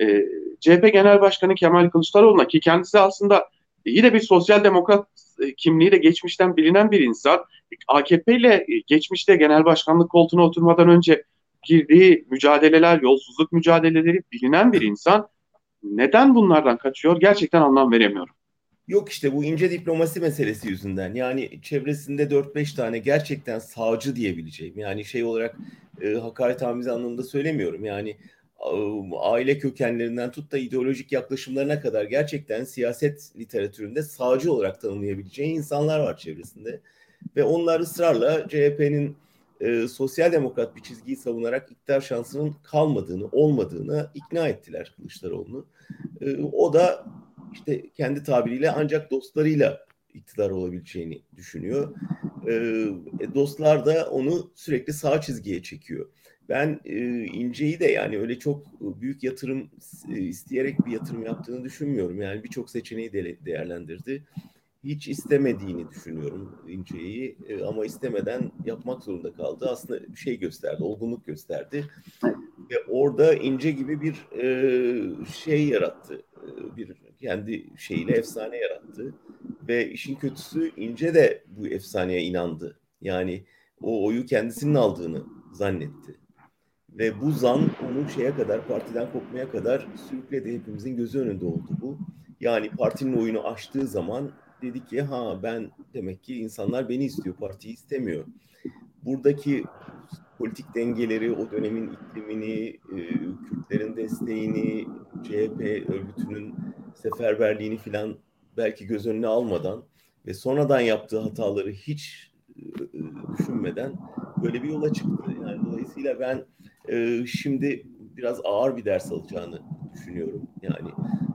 e, 0.02 0.26
CHP 0.60 0.94
Genel 0.94 1.22
Başkanı 1.22 1.56
Kemal 1.56 1.90
Kılıçdaroğlu'na 1.90 2.48
ki 2.48 2.60
kendisi 2.60 3.00
aslında 3.00 3.50
iyi 3.86 4.04
de 4.04 4.14
bir 4.14 4.20
sosyal 4.20 4.64
demokrat 4.64 5.08
e, 5.40 5.56
kimliğiyle 5.56 5.98
geçmişten 5.98 6.58
bilinen 6.58 6.92
bir 6.92 7.00
insan. 7.00 7.46
AKP 7.88 8.36
ile 8.36 8.66
geçmişte 8.88 9.36
genel 9.36 9.66
başkanlık 9.66 10.12
koltuğuna 10.12 10.46
oturmadan 10.46 10.90
önce 10.90 11.24
girdiği 11.64 12.26
mücadeleler, 12.30 13.02
yolsuzluk 13.02 13.52
mücadeleleri 13.52 14.22
bilinen 14.32 14.74
bir 14.74 14.82
insan. 14.82 15.28
Neden 15.92 16.36
bunlardan 16.36 16.78
kaçıyor? 16.78 17.20
Gerçekten 17.20 17.62
anlam 17.62 17.92
veremiyorum. 17.92 18.36
Yok 18.88 19.10
işte 19.10 19.34
bu 19.34 19.44
ince 19.44 19.72
diplomasi 19.72 20.20
meselesi 20.20 20.68
yüzünden. 20.68 21.14
Yani 21.14 21.62
çevresinde 21.62 22.24
4-5 22.24 22.76
tane 22.76 22.98
gerçekten 22.98 23.60
sağcı 23.60 24.16
diyebileceğim. 24.16 24.80
Yani 24.80 25.06
şey 25.06 25.24
olarak 25.24 25.58
e, 26.02 26.14
hakaret 26.14 26.64
amiz 26.64 26.88
anlamında 26.88 27.24
söylemiyorum. 27.24 27.86
Yani 27.86 28.18
aile 29.20 29.58
kökenlerinden 29.58 30.32
tut 30.32 30.52
da 30.52 30.58
ideolojik 30.58 31.12
yaklaşımlarına 31.12 31.82
kadar 31.82 32.04
gerçekten 32.04 32.64
siyaset 32.64 33.32
literatüründe 33.38 34.04
sağcı 34.04 34.54
olarak 34.54 34.82
tanımlayabileceği 34.82 35.50
insanlar 35.50 36.00
var 36.00 36.18
çevresinde. 36.18 36.82
Ve 37.36 37.44
onlar 37.44 37.80
ısrarla 37.80 38.48
CHP'nin 38.48 39.16
e, 39.62 39.88
sosyal 39.88 40.32
demokrat 40.32 40.76
bir 40.76 40.82
çizgiyi 40.82 41.18
savunarak 41.18 41.72
iktidar 41.72 42.02
şansının 42.02 42.56
kalmadığını, 42.64 43.28
olmadığını 43.32 44.10
ikna 44.14 44.48
ettiler 44.48 44.94
Kılıçdaroğlu'nu. 44.98 45.66
E, 46.22 46.36
o 46.44 46.74
da 46.74 47.06
işte 47.54 47.90
kendi 47.90 48.24
tabiriyle 48.24 48.72
ancak 48.72 49.12
dostlarıyla 49.12 49.86
iktidar 50.14 50.50
olabileceğini 50.50 51.22
düşünüyor. 51.36 51.96
E, 52.48 52.54
e 53.20 53.34
dostlar 53.36 53.86
da 53.86 54.10
onu 54.10 54.52
sürekli 54.56 54.94
sağ 54.94 55.22
çizgiye 55.22 55.64
çekiyor. 55.64 56.10
Ben 56.50 56.80
e, 56.86 57.24
İnce'yi 57.24 57.80
de 57.80 57.86
yani 57.86 58.20
öyle 58.20 58.40
çok 58.40 58.82
büyük 58.82 59.24
yatırım 59.24 59.70
e, 60.16 60.20
isteyerek 60.20 60.86
bir 60.86 60.92
yatırım 60.92 61.24
yaptığını 61.24 61.64
düşünmüyorum. 61.64 62.22
Yani 62.22 62.44
birçok 62.44 62.70
seçeneği 62.70 63.14
de 63.14 63.46
değerlendirdi. 63.46 64.24
Hiç 64.86 65.08
istemediğini 65.08 65.90
düşünüyorum 65.90 66.56
İnce'yi 66.68 67.38
e, 67.48 67.64
ama 67.64 67.86
istemeden 67.86 68.52
yapmak 68.66 69.04
zorunda 69.04 69.34
kaldı. 69.34 69.68
Aslında 69.70 70.14
bir 70.14 70.18
şey 70.18 70.40
gösterdi, 70.40 70.84
olgunluk 70.84 71.26
gösterdi. 71.26 71.86
Ve 72.72 72.76
orada 72.90 73.34
İnce 73.34 73.72
gibi 73.72 74.02
bir 74.02 74.42
e, 74.42 75.26
şey 75.26 75.68
yarattı. 75.68 76.24
E, 76.44 76.78
bir 76.78 76.94
kendi 77.20 77.66
şeyiyle 77.78 78.14
efsane 78.14 78.58
yarattı. 78.58 79.14
Ve 79.68 79.90
işin 79.90 80.16
kötüsü 80.16 80.72
İnce 80.78 81.14
de 81.14 81.44
bu 81.48 81.68
efsaneye 81.68 82.24
inandı. 82.24 82.80
Yani 83.02 83.44
o 83.82 84.06
oyu 84.06 84.26
kendisinin 84.26 84.76
aldığını 84.76 85.24
zannetti. 85.52 86.16
Ve 86.90 87.22
bu 87.22 87.32
zan 87.32 87.60
onu 87.60 88.10
şeye 88.10 88.36
kadar, 88.36 88.68
partiden 88.68 89.12
kopmaya 89.12 89.52
kadar 89.52 89.88
sürükledi. 90.10 90.54
Hepimizin 90.54 90.98
gözü 90.98 91.20
önünde 91.20 91.46
oldu 91.46 91.70
bu. 91.82 91.98
Yani 92.40 92.70
partinin 92.70 93.18
oyunu 93.18 93.48
açtığı 93.48 93.88
zaman 93.88 94.32
dedi 94.62 94.86
ki 94.86 95.02
ha 95.02 95.40
ben 95.44 95.72
demek 95.94 96.24
ki 96.24 96.36
insanlar 96.36 96.90
beni 96.90 97.06
istiyor, 97.06 97.36
partiyi 97.36 97.74
istemiyor. 97.74 98.26
Buradaki 99.04 99.64
politik 100.38 100.76
dengeleri, 100.76 101.32
o 101.32 101.52
dönemin 101.52 101.92
iklimini, 101.92 102.68
e, 102.68 102.98
Kürtlerin 103.50 103.96
desteğini, 103.96 104.88
CHP 105.24 105.90
örgütünün 105.90 106.56
seferberliğini 106.96 107.78
filan 107.78 108.18
belki 108.58 108.88
göz 108.88 109.08
önüne 109.08 109.28
almadan 109.28 109.84
ve 110.26 110.34
sonradan 110.34 110.80
yaptığı 110.80 111.20
hataları 111.20 111.72
hiç 111.72 112.32
e, 112.56 112.64
düşünmeden 113.38 113.94
böyle 114.44 114.64
bir 114.64 114.70
yola 114.70 114.94
çıktı. 114.94 115.32
Yani 115.42 115.66
dolayısıyla 115.66 116.20
ben 116.20 116.46
e, 116.90 117.26
şimdi 117.26 117.88
biraz 118.18 118.42
ağır 118.44 118.78
bir 118.78 118.86
ders 118.86 119.12
alacağını 119.12 119.62
düşünüyorum. 119.94 120.48
Yani 120.62 120.90
e, 120.90 121.35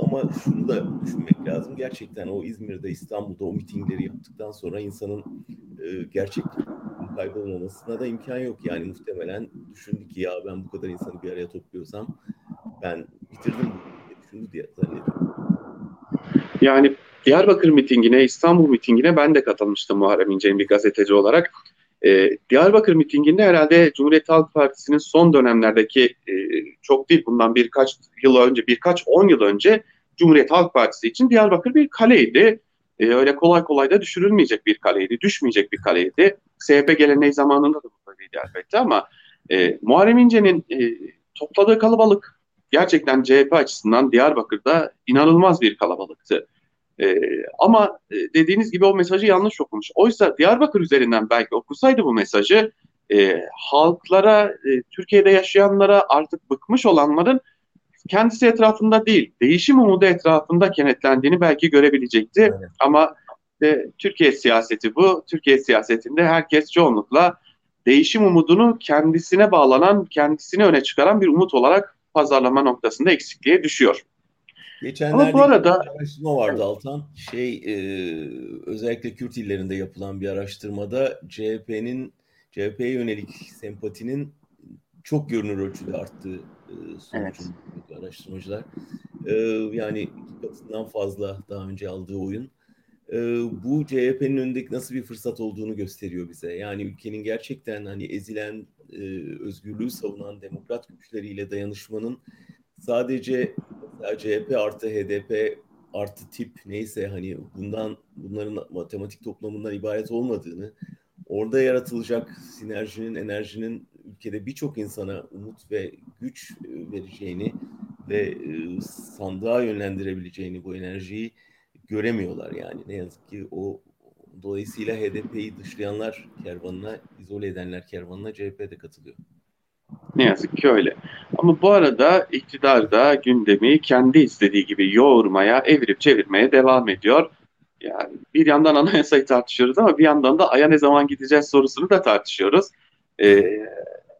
ama 0.00 0.22
şunu 0.44 0.68
da 0.68 0.86
düşünmek 1.04 1.46
lazım. 1.46 1.76
Gerçekten 1.76 2.26
o 2.26 2.44
İzmir'de, 2.44 2.90
İstanbul'da 2.90 3.44
o 3.44 3.52
mitingleri 3.52 4.04
yaptıktan 4.04 4.50
sonra 4.50 4.80
insanın 4.80 5.24
e, 5.84 6.02
gerçekten 6.12 6.64
kaybolmamasına 7.16 8.00
da 8.00 8.06
imkan 8.06 8.38
yok. 8.38 8.58
Yani 8.64 8.84
muhtemelen 8.84 9.48
düşündü 9.72 10.08
ki 10.08 10.20
ya 10.20 10.32
ben 10.46 10.64
bu 10.64 10.70
kadar 10.70 10.88
insanı 10.88 11.22
bir 11.22 11.32
araya 11.32 11.48
topluyorsam 11.48 12.18
ben 12.82 13.06
bitirdim 13.32 13.72
diye 14.08 14.18
düşündü 14.22 14.52
diye 14.52 14.66
zannediyorum. 14.76 15.34
Yani 16.60 16.96
Diyarbakır 17.26 17.68
mitingine, 17.68 18.24
İstanbul 18.24 18.68
mitingine 18.68 19.16
ben 19.16 19.34
de 19.34 19.44
katılmıştım 19.44 19.98
Muharrem 19.98 20.30
İnce'nin 20.30 20.58
bir 20.58 20.66
gazeteci 20.66 21.14
olarak. 21.14 21.52
E, 22.04 22.30
Diyarbakır 22.50 22.94
mitinginde 22.94 23.44
herhalde 23.44 23.92
Cumhuriyet 23.96 24.28
Halk 24.28 24.54
Partisi'nin 24.54 24.98
son 24.98 25.32
dönemlerdeki 25.32 26.04
e, 26.04 26.34
çok 26.82 27.10
değil 27.10 27.22
bundan 27.26 27.54
birkaç 27.54 27.96
yıl 28.22 28.36
önce, 28.36 28.66
birkaç 28.66 29.02
on 29.06 29.28
yıl 29.28 29.40
önce 29.40 29.82
Cumhuriyet 30.16 30.50
Halk 30.50 30.74
Partisi 30.74 31.08
için 31.08 31.30
Diyarbakır 31.30 31.74
bir 31.74 31.88
kaleydi. 31.88 32.60
E, 32.98 33.06
öyle 33.06 33.36
kolay 33.36 33.64
kolay 33.64 33.90
da 33.90 34.00
düşürülmeyecek 34.00 34.66
bir 34.66 34.74
kaleydi, 34.74 35.20
düşmeyecek 35.20 35.72
bir 35.72 35.78
kaleydi. 35.78 36.36
CHP 36.66 36.98
geleneği 36.98 37.32
zamanında 37.32 37.78
da 37.78 37.82
bu 37.82 38.10
böyleydi 38.10 38.36
elbette 38.48 38.78
ama 38.78 39.08
e, 39.50 39.78
Muharrem 39.82 40.18
İnce'nin 40.18 40.64
e, 40.70 40.94
topladığı 41.34 41.78
kalabalık 41.78 42.40
gerçekten 42.70 43.22
CHP 43.22 43.52
açısından 43.52 44.12
Diyarbakır'da 44.12 44.92
inanılmaz 45.06 45.60
bir 45.60 45.76
kalabalıktı. 45.76 46.46
E, 47.00 47.16
ama 47.58 47.98
dediğiniz 48.34 48.70
gibi 48.70 48.84
o 48.84 48.94
mesajı 48.94 49.26
yanlış 49.26 49.60
okumuş. 49.60 49.90
Oysa 49.94 50.38
Diyarbakır 50.38 50.80
üzerinden 50.80 51.30
belki 51.30 51.54
okusaydı 51.54 52.04
bu 52.04 52.12
mesajı 52.12 52.72
e, 53.12 53.40
halklara, 53.52 54.44
e, 54.44 54.82
Türkiye'de 54.90 55.30
yaşayanlara 55.30 56.04
artık 56.08 56.50
bıkmış 56.50 56.86
olanların 56.86 57.40
kendisi 58.08 58.46
etrafında 58.46 59.06
değil, 59.06 59.32
değişim 59.42 59.80
umudu 59.80 60.04
etrafında 60.04 60.70
kenetlendiğini 60.70 61.40
belki 61.40 61.70
görebilecekti. 61.70 62.40
Evet. 62.40 62.70
Ama 62.80 63.14
e, 63.62 63.86
Türkiye 63.98 64.32
siyaseti 64.32 64.94
bu. 64.94 65.24
Türkiye 65.30 65.58
siyasetinde 65.58 66.24
herkes 66.24 66.70
çoğunlukla 66.72 67.34
değişim 67.86 68.26
umudunu 68.26 68.76
kendisine 68.80 69.52
bağlanan, 69.52 70.04
kendisini 70.04 70.64
öne 70.64 70.82
çıkaran 70.82 71.20
bir 71.20 71.28
umut 71.28 71.54
olarak 71.54 71.96
pazarlama 72.14 72.62
noktasında 72.62 73.10
eksikliğe 73.10 73.62
düşüyor. 73.62 74.02
Geçenlerde 74.82 75.22
Ama 75.22 75.32
bu 75.32 75.42
arada 75.42 75.80
araştırma 75.80 76.36
vardı 76.36 76.64
Altan. 76.64 77.04
Şey 77.30 77.54
e, 77.56 77.76
özellikle 78.66 79.14
Kürt 79.14 79.36
illerinde 79.36 79.74
yapılan 79.74 80.20
bir 80.20 80.28
araştırmada 80.28 81.20
CHP'nin 81.28 82.12
CHP'ye 82.52 82.90
yönelik 82.90 83.30
sempatinin 83.30 84.34
çok 85.04 85.30
görünür 85.30 85.58
ölçüde 85.58 85.96
arttığı 85.96 86.34
e, 86.34 86.74
evet. 87.12 87.40
araştırmacılar. 87.98 88.64
E, 89.26 89.34
yani 89.72 90.08
katından 90.42 90.86
fazla 90.88 91.38
daha 91.48 91.68
önce 91.68 91.88
aldığı 91.88 92.16
oyun. 92.16 92.50
E, 93.12 93.18
bu 93.64 93.86
CHP'nin 93.86 94.36
önündeki 94.36 94.74
nasıl 94.74 94.94
bir 94.94 95.02
fırsat 95.02 95.40
olduğunu 95.40 95.76
gösteriyor 95.76 96.28
bize. 96.28 96.52
Yani 96.52 96.82
ülkenin 96.82 97.24
gerçekten 97.24 97.84
hani 97.86 98.04
ezilen, 98.04 98.66
e, 98.92 98.98
özgürlüğü 99.40 99.90
savunan 99.90 100.40
demokrat 100.40 100.88
güçleriyle 100.88 101.50
dayanışmanın 101.50 102.18
sadece 102.86 103.54
CHP 104.18 104.56
artı 104.56 104.88
HDP 104.88 105.58
artı 105.92 106.30
tip 106.30 106.52
neyse 106.66 107.06
hani 107.06 107.38
bundan 107.56 107.96
bunların 108.16 108.66
matematik 108.70 109.24
toplamından 109.24 109.74
ibaret 109.74 110.10
olmadığını 110.10 110.72
orada 111.26 111.60
yaratılacak 111.60 112.30
sinerjinin, 112.30 113.14
enerjinin 113.14 113.88
ülkede 114.04 114.46
birçok 114.46 114.78
insana 114.78 115.26
umut 115.30 115.70
ve 115.70 115.94
güç 116.20 116.50
e, 116.50 116.92
vereceğini 116.92 117.52
ve 118.08 118.20
e, 118.20 118.80
sandığa 118.80 119.62
yönlendirebileceğini 119.62 120.64
bu 120.64 120.76
enerjiyi 120.76 121.30
göremiyorlar 121.88 122.52
yani. 122.52 122.82
Ne 122.86 122.94
yazık 122.94 123.28
ki 123.28 123.48
o 123.50 123.80
dolayısıyla 124.42 124.96
HDP'yi 124.96 125.56
dışlayanlar 125.58 126.28
kervanına, 126.44 127.00
izole 127.20 127.46
edenler 127.46 127.86
kervanına 127.86 128.32
CHP'de 128.32 128.78
katılıyor. 128.78 129.16
Ne 130.16 130.24
yazık 130.24 130.56
ki 130.56 130.68
öyle. 130.70 130.94
Ama 131.38 131.62
bu 131.62 131.70
arada 131.70 132.26
iktidar 132.32 132.90
da 132.90 133.14
gündemi 133.14 133.80
kendi 133.80 134.18
istediği 134.18 134.66
gibi 134.66 134.94
yoğurmaya, 134.94 135.58
evirip 135.58 136.00
çevirmeye 136.00 136.52
devam 136.52 136.88
ediyor. 136.88 137.30
Yani 137.80 138.14
bir 138.34 138.46
yandan 138.46 138.74
anayasayı 138.74 139.26
tartışıyoruz 139.26 139.78
ama 139.78 139.98
bir 139.98 140.04
yandan 140.04 140.38
da 140.38 140.50
Ay'a 140.50 140.68
ne 140.68 140.78
zaman 140.78 141.06
gideceğiz 141.06 141.50
sorusunu 141.50 141.90
da 141.90 142.02
tartışıyoruz. 142.02 142.66
Ee, 143.22 143.66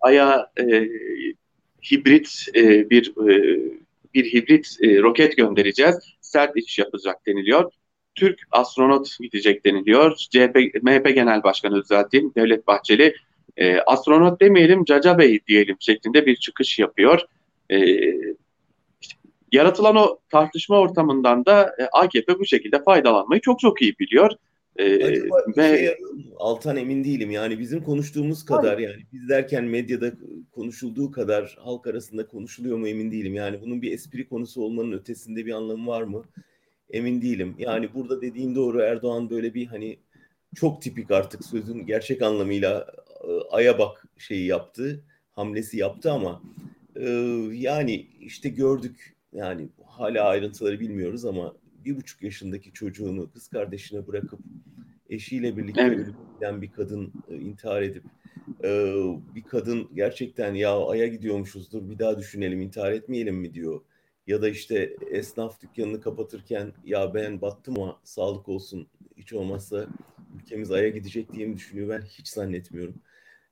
Ay'a 0.00 0.50
e, 0.60 0.88
hibrit 1.90 2.46
e, 2.54 2.90
bir 2.90 3.12
e, 3.28 3.60
bir 4.14 4.32
hibrit 4.32 4.76
e, 4.82 5.02
roket 5.02 5.36
göndereceğiz. 5.36 5.98
Sert 6.20 6.56
iş 6.56 6.78
yapacak 6.78 7.26
deniliyor. 7.26 7.72
Türk 8.14 8.40
astronot 8.50 9.16
gidecek 9.20 9.64
deniliyor. 9.64 10.16
CHP, 10.16 10.82
MHP 10.82 11.14
Genel 11.14 11.42
Başkanı 11.42 11.82
düzelteyim 11.82 12.32
Devlet 12.36 12.66
Bahçeli 12.66 13.14
e, 13.56 13.78
astronot 13.78 14.40
demeyelim 14.40 14.84
Caca 14.84 15.18
Bey 15.18 15.40
diyelim 15.46 15.76
şeklinde 15.80 16.26
bir 16.26 16.36
çıkış 16.36 16.78
yapıyor. 16.78 17.20
E, 17.70 17.78
yaratılan 19.52 19.96
o 19.96 20.18
tartışma 20.30 20.78
ortamından 20.80 21.46
da 21.46 21.74
e, 21.78 21.84
AKP 21.92 22.38
bu 22.38 22.46
şekilde 22.46 22.82
faydalanmayı 22.82 23.40
çok 23.40 23.60
çok 23.60 23.82
iyi 23.82 23.98
biliyor. 23.98 24.30
Ee, 24.76 25.04
Acaba 25.04 25.36
ve 25.56 25.78
şey, 25.78 25.96
Altan 26.36 26.76
emin 26.76 27.04
değilim 27.04 27.30
yani 27.30 27.58
bizim 27.58 27.82
konuştuğumuz 27.82 28.44
kadar 28.44 28.74
Hayır. 28.74 28.88
yani 28.88 29.02
biz 29.12 29.28
derken 29.28 29.64
medyada 29.64 30.12
konuşulduğu 30.52 31.10
kadar 31.10 31.56
halk 31.60 31.86
arasında 31.86 32.26
konuşuluyor 32.26 32.78
mu 32.78 32.88
emin 32.88 33.10
değilim. 33.10 33.34
Yani 33.34 33.60
bunun 33.60 33.82
bir 33.82 33.92
espri 33.92 34.28
konusu 34.28 34.62
olmanın 34.62 34.92
ötesinde 34.92 35.46
bir 35.46 35.52
anlamı 35.52 35.86
var 35.86 36.02
mı? 36.02 36.24
Emin 36.90 37.22
değilim. 37.22 37.54
Yani 37.58 37.94
burada 37.94 38.22
dediğin 38.22 38.54
doğru 38.54 38.80
Erdoğan 38.80 39.30
böyle 39.30 39.54
bir 39.54 39.66
hani 39.66 39.98
çok 40.54 40.82
tipik 40.82 41.10
artık 41.10 41.44
sözün 41.44 41.86
gerçek 41.86 42.22
anlamıyla 42.22 42.78
e, 42.80 43.03
aya 43.50 43.78
bak 43.78 44.04
şeyi 44.18 44.46
yaptı, 44.46 45.04
hamlesi 45.32 45.78
yaptı 45.78 46.12
ama 46.12 46.42
e, 46.96 47.08
yani 47.52 48.06
işte 48.20 48.48
gördük 48.48 49.14
yani 49.32 49.68
hala 49.86 50.24
ayrıntıları 50.24 50.80
bilmiyoruz 50.80 51.24
ama 51.24 51.54
bir 51.84 51.96
buçuk 51.96 52.22
yaşındaki 52.22 52.72
çocuğunu 52.72 53.30
kız 53.30 53.48
kardeşine 53.48 54.06
bırakıp 54.06 54.40
eşiyle 55.10 55.56
birlikte 55.56 55.82
evet. 55.82 56.06
giden 56.34 56.62
bir 56.62 56.72
kadın 56.72 57.12
e, 57.28 57.36
intihar 57.36 57.82
edip 57.82 58.04
e, 58.64 58.94
bir 59.34 59.42
kadın 59.42 59.88
gerçekten 59.94 60.54
ya 60.54 60.86
aya 60.86 61.06
gidiyormuşuzdur 61.06 61.90
bir 61.90 61.98
daha 61.98 62.18
düşünelim 62.18 62.62
intihar 62.62 62.92
etmeyelim 62.92 63.36
mi 63.36 63.54
diyor. 63.54 63.80
Ya 64.26 64.42
da 64.42 64.48
işte 64.48 64.96
esnaf 65.10 65.62
dükkanını 65.62 66.00
kapatırken 66.00 66.72
ya 66.84 67.14
ben 67.14 67.40
battım 67.40 67.74
ama 67.78 68.00
sağlık 68.04 68.48
olsun 68.48 68.86
hiç 69.16 69.32
olmazsa 69.32 69.86
ülkemiz 70.36 70.70
aya 70.70 70.88
gidecek 70.88 71.32
diye 71.32 71.46
mi 71.46 71.56
düşünüyor 71.56 71.88
ben 71.88 72.02
hiç 72.02 72.28
zannetmiyorum. 72.28 72.94